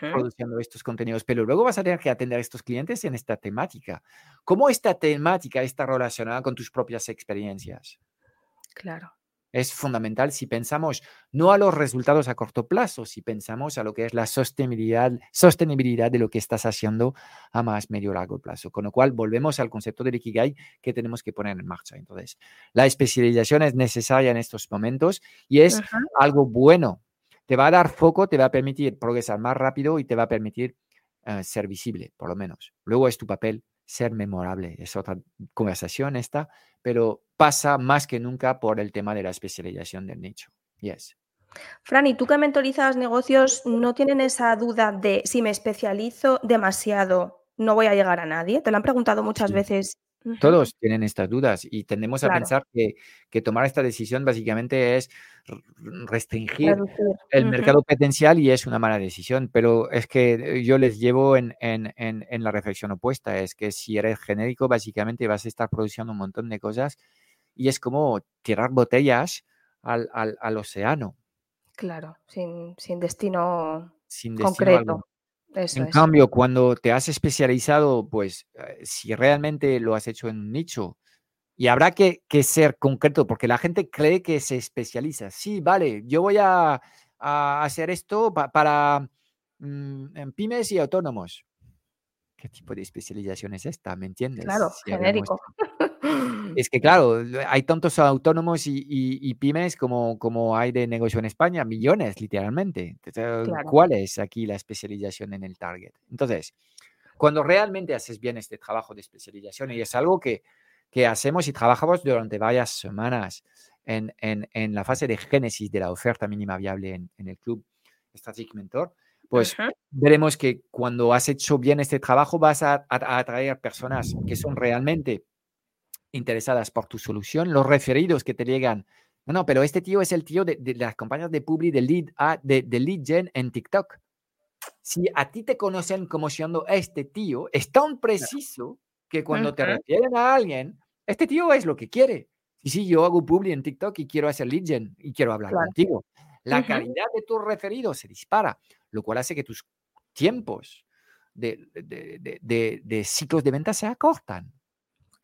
[0.00, 3.36] produciendo estos contenidos, pero luego vas a tener que atender a estos clientes en esta
[3.36, 4.02] temática.
[4.44, 7.98] ¿Cómo esta temática está relacionada con tus propias experiencias?
[8.74, 9.12] Claro.
[9.52, 13.92] Es fundamental si pensamos no a los resultados a corto plazo, si pensamos a lo
[13.92, 17.14] que es la sostenibilidad, sostenibilidad de lo que estás haciendo
[17.52, 18.70] a más medio largo plazo.
[18.70, 21.96] Con lo cual, volvemos al concepto del Ikigai que tenemos que poner en marcha.
[21.96, 22.38] Entonces,
[22.72, 25.82] la especialización es necesaria en estos momentos y es
[26.18, 27.02] algo bueno
[27.46, 30.24] te va a dar foco, te va a permitir progresar más rápido y te va
[30.24, 30.76] a permitir
[31.24, 32.72] eh, ser visible, por lo menos.
[32.84, 34.74] Luego es tu papel ser memorable.
[34.78, 35.18] Es otra
[35.54, 36.48] conversación esta,
[36.80, 40.50] pero pasa más que nunca por el tema de la especialización del nicho.
[40.80, 41.16] Yes.
[41.82, 47.44] Fran, y tú que mentorizas negocios, ¿no tienen esa duda de si me especializo demasiado,
[47.56, 48.62] no voy a llegar a nadie?
[48.62, 49.98] ¿Te lo han preguntado muchas veces
[50.40, 52.94] Todos tienen estas dudas y tendemos a pensar que,
[53.30, 55.10] que, tomar esta decisión básicamente es
[56.06, 56.76] restringir
[57.30, 61.54] el mercado potencial y es una mala decisión, pero es que yo les llevo en,
[61.60, 66.12] en, en, la reflexión opuesta, es que si eres genérico básicamente vas a estar produciendo
[66.12, 66.98] un montón de cosas
[67.54, 69.44] y es como tirar botellas
[69.82, 71.16] al, al, al océano.
[71.76, 75.06] Claro, sin, sin destino, sin concreto.
[75.54, 80.52] En cambio, cuando te has especializado, pues eh, si realmente lo has hecho en un
[80.52, 80.96] nicho,
[81.56, 85.30] y habrá que, ser concreto, porque la gente cree que se especializa.
[85.30, 86.80] Sí, vale, yo voy a,
[87.18, 89.08] hacer esto para
[89.58, 91.44] mm, pymes y autónomos.
[92.36, 93.94] ¿Qué tipo de especialización es esta?
[93.94, 94.44] ¿Me entiendes?
[94.44, 95.40] Claro, genérico.
[96.56, 101.64] Es que, claro, hay tantos autónomos y, pymes como, como hay de negocio en España,
[101.64, 102.96] millones, literalmente.
[103.64, 105.92] ¿Cuál es aquí la especialización en el target?
[106.10, 106.54] Entonces,
[107.16, 110.42] cuando realmente haces bien este trabajo de especialización, y es algo que,
[110.90, 113.44] que hacemos y trabajamos durante varias semanas
[113.84, 117.38] en, en, en, la fase de génesis de la oferta mínima viable en, en el
[117.38, 117.64] club
[118.14, 118.94] Strategic Mentor,
[119.28, 119.56] pues
[119.90, 124.56] veremos que cuando has hecho bien este trabajo vas a, a atraer personas que son
[124.56, 125.24] realmente
[126.12, 128.86] interesadas por tu solución, los referidos que te llegan.
[129.24, 132.04] No, no, pero este tío es el tío de, las compañías de Publi, de lead,
[132.42, 133.98] de, de lead Gen en TikTok.
[134.80, 139.64] Si a ti te conocen como siendo este tío, es tan preciso que cuando te
[139.64, 142.28] refieren a alguien, este tío es lo que quiere.
[142.62, 145.52] Y si yo hago Publi en TikTok y quiero hacer lead gen y quiero hablar
[145.52, 146.04] contigo,
[146.44, 148.58] la calidad de tus referidos se dispara,
[148.90, 149.64] lo cual hace que tus
[150.12, 150.84] tiempos
[151.34, 154.52] de, de, de ciclos de venta se acortan.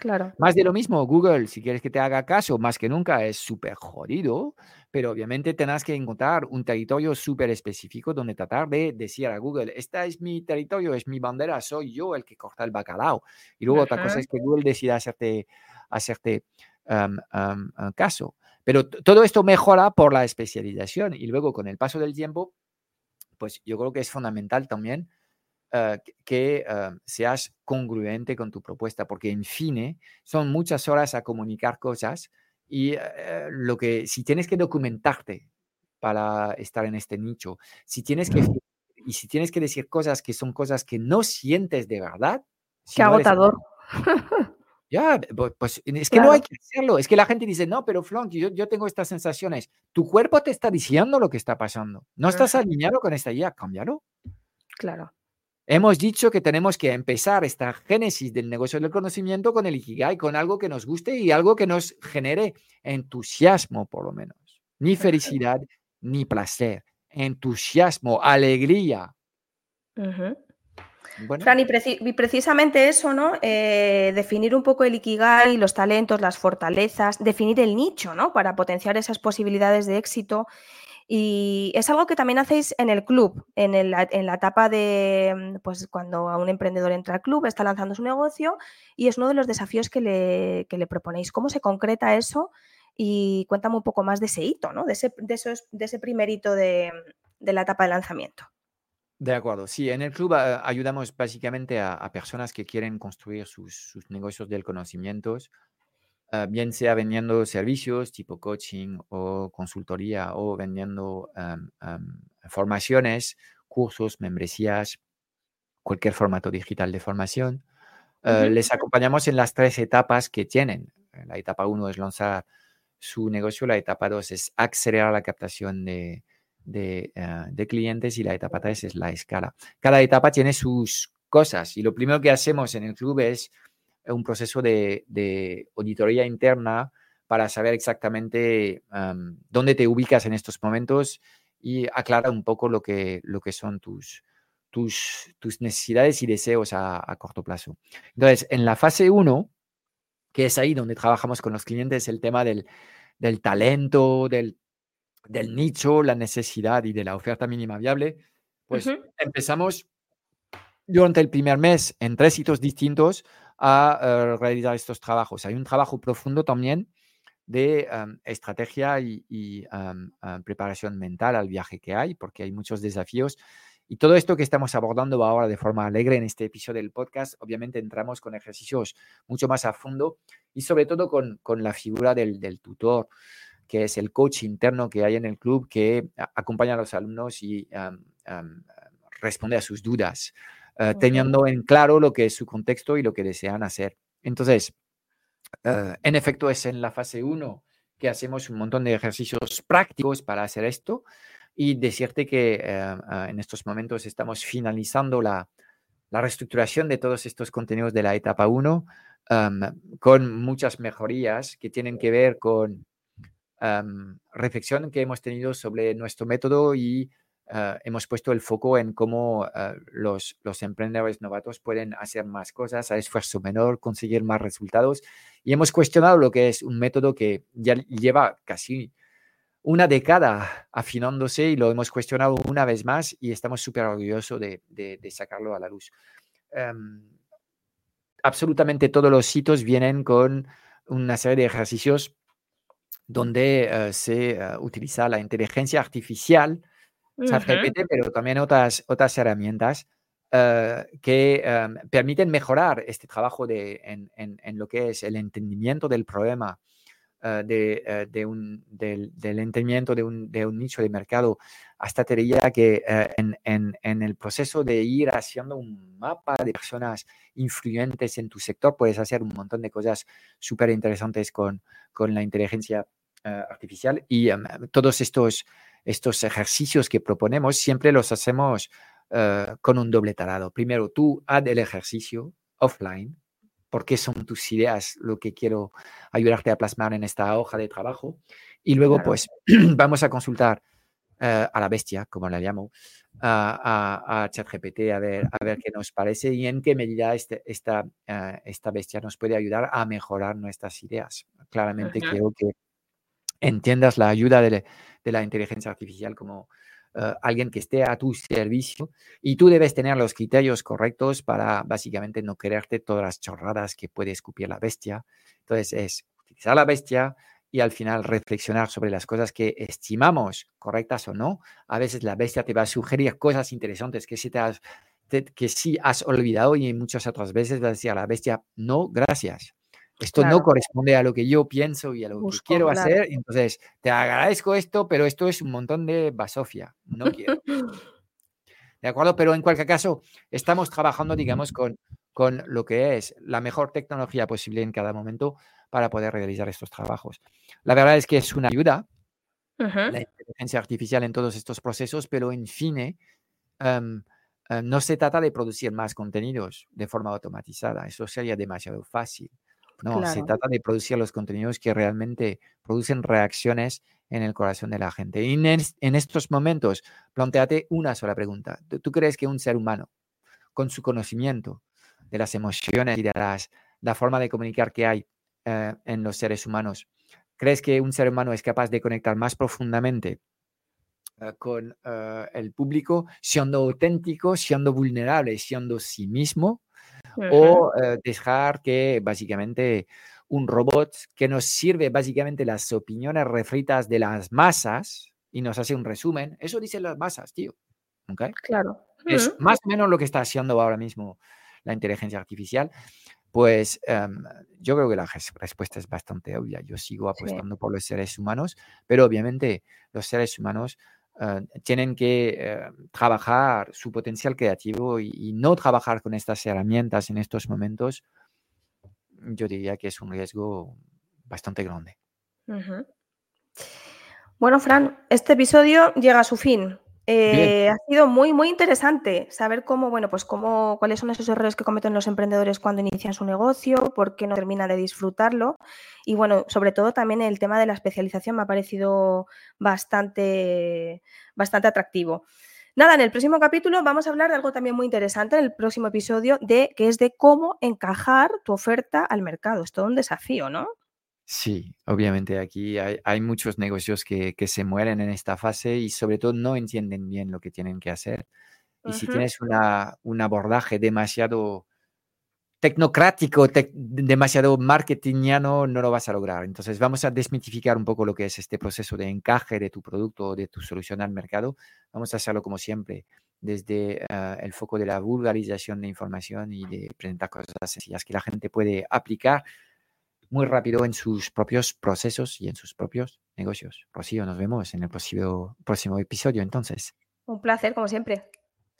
[0.01, 0.33] Claro.
[0.39, 3.37] Más de lo mismo, Google, si quieres que te haga caso, más que nunca es
[3.37, 4.55] súper jodido,
[4.93, 9.73] pero obviamente tendrás que encontrar un territorio súper específico donde tratar de decir a Google,
[9.75, 13.25] esta es mi territorio, es mi bandera, soy yo el que corta el bacalao.
[13.59, 15.49] Y luego otra cosa es que Google decida hacerte,
[15.91, 16.45] hacerte
[17.97, 18.37] caso.
[18.63, 22.53] Pero todo esto mejora por la especialización y luego con el paso del tiempo,
[23.37, 25.09] pues yo creo que es fundamental también
[25.71, 31.23] eh, que eh, seas congruente con tu propuesta, porque en fin, son muchas horas a
[31.23, 32.31] comunicar cosas
[32.69, 35.51] y eh, lo que si tienes que documentarte
[36.01, 38.43] para estar en este nicho, si tienes que
[39.05, 42.43] y si tienes que decir cosas que son cosas que no sientes de verdad,
[42.95, 43.59] qué agotador.
[44.91, 45.21] Ya,
[45.59, 46.99] pues es que no hay que hacerlo.
[46.99, 49.71] Es que la gente dice, no, pero Flonk, yo, yo, tengo estas sensaciones.
[49.93, 52.07] Tu cuerpo te está diciendo lo que está pasando.
[52.17, 54.03] No estás alineado con esta idea, cámbialo.
[54.79, 55.13] Claro.
[55.71, 60.17] Hemos dicho que tenemos que empezar esta génesis del negocio del conocimiento con el Ikigai,
[60.17, 64.39] con algo que nos guste y algo que nos genere entusiasmo, por lo menos.
[64.79, 65.61] Ni felicidad,
[66.01, 66.85] ni placer.
[67.11, 69.15] Entusiasmo, alegría.
[71.39, 73.33] Fran, y, precisamente eso, ¿no?
[73.43, 78.33] Eh, definir un poco el Ikigai, los talentos, las fortalezas, definir el nicho, ¿no?
[78.33, 80.47] Para potenciar esas posibilidades de éxito
[81.11, 85.87] y es algo que también hacéis en el club, en, la etapa de, mm, pues
[85.89, 88.59] cuando a un emprendedor entra al club, está lanzando su negocio
[88.95, 91.33] y es uno de los desafíos que le, le proponéis.
[91.33, 92.51] ¿Cómo se concreta eso?
[92.95, 94.85] Y cuéntame un poco más de ese hito, ¿no?
[94.85, 96.93] de, ese, de, esos, de ese primer hito de,
[97.41, 98.45] la etapa de lanzamiento.
[99.19, 103.75] De acuerdo, sí, en el club ah, ayudamos básicamente a, personas que quieren construir sus,
[103.75, 105.39] sus negocios del conocimiento
[106.31, 111.31] Ah, bien sea vendiendo servicios tipo coaching o consultoría o vendiendo
[112.49, 114.99] formaciones, cursos, membresías,
[115.83, 117.65] cualquier formato digital de formación.
[118.23, 120.93] Ah, les acompañamos en las tres etapas que tienen.
[121.27, 122.45] La etapa uno es lanzar
[122.99, 126.25] su negocio, la etapa dos es acelerar la captación de,
[126.63, 129.55] de, ah, de clientes y la etapa tres es la escala.
[129.81, 133.51] Cada etapa tiene sus cosas y lo primero que hacemos en el club es
[134.09, 136.93] un proceso de, auditoría interna
[137.27, 138.83] para saber exactamente
[139.51, 141.21] dónde te ubicas en estos momentos
[141.61, 144.23] y aclarar un poco lo que, lo que son tus,
[144.71, 147.77] tus, tus necesidades y deseos a, corto plazo.
[148.15, 149.51] Entonces, en la fase 1,
[150.33, 152.65] que es ahí donde trabajamos con los clientes, el tema del,
[153.43, 154.57] talento, del,
[155.27, 158.17] del, nicho, la necesidad y de la oferta mínima viable,
[158.67, 158.89] pues
[159.19, 159.89] empezamos
[160.87, 163.25] durante el primer mes en tres sitios distintos
[163.59, 165.45] a eh, realizar estos trabajos.
[165.45, 166.89] Hay un trabajo profundo también
[167.47, 169.25] de em, estrategia y,
[169.73, 173.39] em, em, preparación mental al viaje que hay, porque hay muchos desafíos.
[173.89, 177.35] Y todo esto que estamos abordando ahora de forma alegre en este episodio del podcast,
[177.41, 178.95] obviamente entramos con ejercicios
[179.27, 180.19] mucho más a fondo
[180.53, 183.09] y sobre todo con, con la figura del, del, tutor,
[183.67, 187.43] que es el coach interno que hay en el club que acompaña a los alumnos
[187.43, 187.67] y
[189.23, 190.35] responde a sus dudas.
[190.79, 193.97] Eh, teniendo en claro lo que es su contexto y lo que desean hacer.
[194.23, 194.73] Entonces,
[195.65, 197.65] Eh, en efecto, es en la fase 1
[197.99, 201.05] que hacemos un montón de ejercicios prácticos para hacer esto
[201.57, 205.49] y decirte que eh, eh, en estos momentos estamos finalizando la,
[206.11, 208.87] la, reestructuración de todos estos contenidos de la etapa 1
[209.31, 209.61] em,
[209.99, 212.87] con muchas mejorías que tienen que ver con
[213.61, 217.11] um, reflexión que hemos tenido sobre nuestro método y
[217.53, 219.49] uh, hemos puesto el foco en cómo uh,
[219.93, 225.03] los, los, emprendedores novatos pueden hacer más cosas a esfuerzo menor, conseguir más resultados.
[225.45, 228.93] Y hemos cuestionado lo que es un método que ya lleva casi
[229.63, 234.63] una década afinándose y lo hemos cuestionado una vez más y estamos súper orgullosos de,
[234.69, 235.91] de, de, sacarlo a la luz.
[236.53, 237.03] Um,
[238.23, 240.49] absolutamente todos los sitios vienen con
[240.87, 242.17] una serie de ejercicios
[243.07, 246.63] donde uh, se utiliza la inteligencia artificial,
[247.19, 247.87] uh -huh.
[247.89, 249.87] pero también otras, otras herramientas
[250.31, 255.17] eh, que um, permiten mejorar este trabajo de, en, en, en, lo que es el
[255.17, 256.59] entendimiento del problema,
[257.23, 261.39] eh, de, de un, del, del, entendimiento de un, de un, nicho de mercado.
[261.79, 262.83] Hasta te diría que
[263.17, 268.77] en, en, el proceso de ir haciendo un mapa de personas influyentes en tu sector,
[268.77, 270.07] puedes hacer un montón de cosas
[270.39, 271.63] súper interesantes con,
[271.93, 272.87] con la inteligencia
[273.25, 275.45] uh, artificial y um, todos estos,
[275.89, 278.69] estos ejercicios que proponemos siempre los hacemos
[279.09, 280.51] uh, con un doble tarado.
[280.51, 283.17] Primero, tú haz el ejercicio offline,
[283.71, 285.73] porque son tus ideas lo que quiero
[286.13, 288.19] ayudarte a plasmar en esta hoja de trabajo.
[288.63, 289.09] Y luego, claro.
[289.09, 289.29] pues,
[289.77, 290.63] vamos a consultar
[291.23, 292.71] uh, a la bestia, como la llamo,
[293.21, 297.15] a, a, a, ChatGPT a ver, a ver qué nos parece y en qué medida
[297.15, 301.27] este, esta, uh, esta bestia nos puede ayudar a mejorar nuestras ideas.
[301.49, 302.51] Claramente creo que
[303.41, 304.65] entiendas la ayuda de,
[305.09, 306.49] de la inteligencia artificial como
[306.95, 308.91] uh, alguien que esté a tu servicio
[309.21, 313.89] y tú debes tener los criterios correctos para básicamente no quererte todas las chorradas que
[313.89, 315.05] puede escupir la bestia.
[315.41, 317.17] Entonces es utilizar la bestia
[317.51, 321.41] y al final reflexionar sobre las cosas que estimamos correctas o no.
[321.67, 324.61] A veces la bestia te va a sugerir cosas interesantes que si te has,
[325.35, 328.89] que sí has olvidado y muchas otras veces va a decir a la bestia, no,
[328.89, 329.58] gracias
[329.99, 330.39] esto claro.
[330.39, 332.81] no corresponde a lo que yo pienso y a lo Busco, que quiero claro.
[332.81, 337.43] hacer, entonces te agradezco esto, pero esto es un montón de basofia, no quiero.
[338.81, 339.17] ¿De acuerdo?
[339.17, 341.77] Pero en cualquier caso, estamos trabajando, digamos, con,
[342.13, 345.37] con lo que es la mejor tecnología posible en cada momento
[345.71, 347.21] para poder realizar estos trabajos.
[347.65, 348.87] La verdad es que es una ayuda,
[349.59, 349.91] uh -huh.
[349.91, 352.97] la inteligencia artificial en todos estos procesos, pero en fin,
[353.61, 354.03] um,
[354.51, 359.31] uh, no se trata de producir más contenidos de forma automatizada, eso sería demasiado fácil.
[359.83, 360.13] No, claro.
[360.13, 364.91] se trata de producir los contenidos que realmente producen reacciones en el corazón de la
[364.91, 365.23] gente.
[365.23, 366.83] Y en, en estos momentos,
[367.15, 368.59] planteate una sola pregunta.
[368.83, 369.89] ¿Tú crees que un ser humano,
[370.53, 371.63] con su conocimiento
[372.11, 373.51] de las emociones y de las,
[373.81, 375.07] la forma de comunicar que hay
[375.45, 376.89] eh, en los seres humanos,
[377.37, 380.21] crees que un ser humano es capaz de conectar más profundamente
[381.21, 386.63] uh, con uh, el público, siendo auténtico, siendo vulnerable, siendo sí mismo?
[387.19, 387.31] Uh -huh.
[387.33, 389.89] o uh, dejar que básicamente
[390.29, 395.75] un robot que nos sirve básicamente las opiniones refritas de las masas y nos hace
[395.75, 397.57] un resumen, eso dicen las masas, tío.
[398.09, 398.33] ¿Okay?
[398.33, 398.71] Claro.
[398.71, 399.15] Uh -huh.
[399.15, 401.19] Es más o menos lo que está haciendo ahora mismo
[401.65, 402.71] la inteligencia artificial.
[403.31, 404.25] Pues um,
[404.59, 406.61] yo creo que la respuesta es bastante obvia.
[406.63, 407.59] Yo sigo apostando sí.
[407.59, 408.57] por los seres humanos,
[408.87, 409.63] pero obviamente
[409.93, 410.79] los seres humanos
[411.21, 417.19] Uh, tienen que uh, trabajar su potencial creativo y, no trabajar con estas herramientas en
[417.19, 418.05] estos momentos,
[419.11, 420.77] yo diría que es un riesgo
[421.25, 421.99] bastante grande.
[424.39, 426.79] Bueno, Fran, este episodio llega a su fin.
[427.11, 431.57] Eh, ha sido muy, muy interesante saber cómo, bueno, pues cómo, cuáles son esos errores
[431.57, 435.57] que cometen los emprendedores cuando inician su negocio, por qué no terminan de disfrutarlo.
[436.05, 439.27] Y bueno, sobre todo también el tema de la especialización me ha parecido
[439.59, 441.03] bastante,
[441.35, 442.27] bastante atractivo.
[442.77, 445.55] Nada, en el próximo capítulo vamos a hablar de algo también muy interesante, en el
[445.55, 449.65] próximo episodio, de que es de cómo encajar tu oferta al mercado.
[449.65, 450.69] Es todo un desafío, ¿no?
[451.31, 455.91] Sí, obviamente aquí hay, hay muchos negocios que, que, se mueren en esta fase y
[455.91, 458.27] sobre todo no entienden bien lo que tienen que hacer.
[458.85, 458.95] Y uh -huh.
[458.95, 461.67] si tienes una, un abordaje demasiado
[462.61, 466.45] tecnocrático, te, demasiado marketingiano, no lo vas a lograr.
[466.45, 469.83] Entonces vamos a desmitificar un poco lo que es este proceso de encaje de tu
[469.83, 471.57] producto o de tu solución al mercado.
[471.93, 473.05] Vamos a hacerlo como siempre,
[473.41, 478.15] desde uh, el foco de la vulgarización de información y de presentar cosas sencillas que
[478.15, 479.45] la gente puede aplicar
[480.31, 483.87] muy rápido en sus propios procesos y en sus propios negocios.
[483.93, 486.95] Rocío, nos vemos en el próximo, próximo episodio entonces.
[487.27, 488.31] Un placer, como siempre.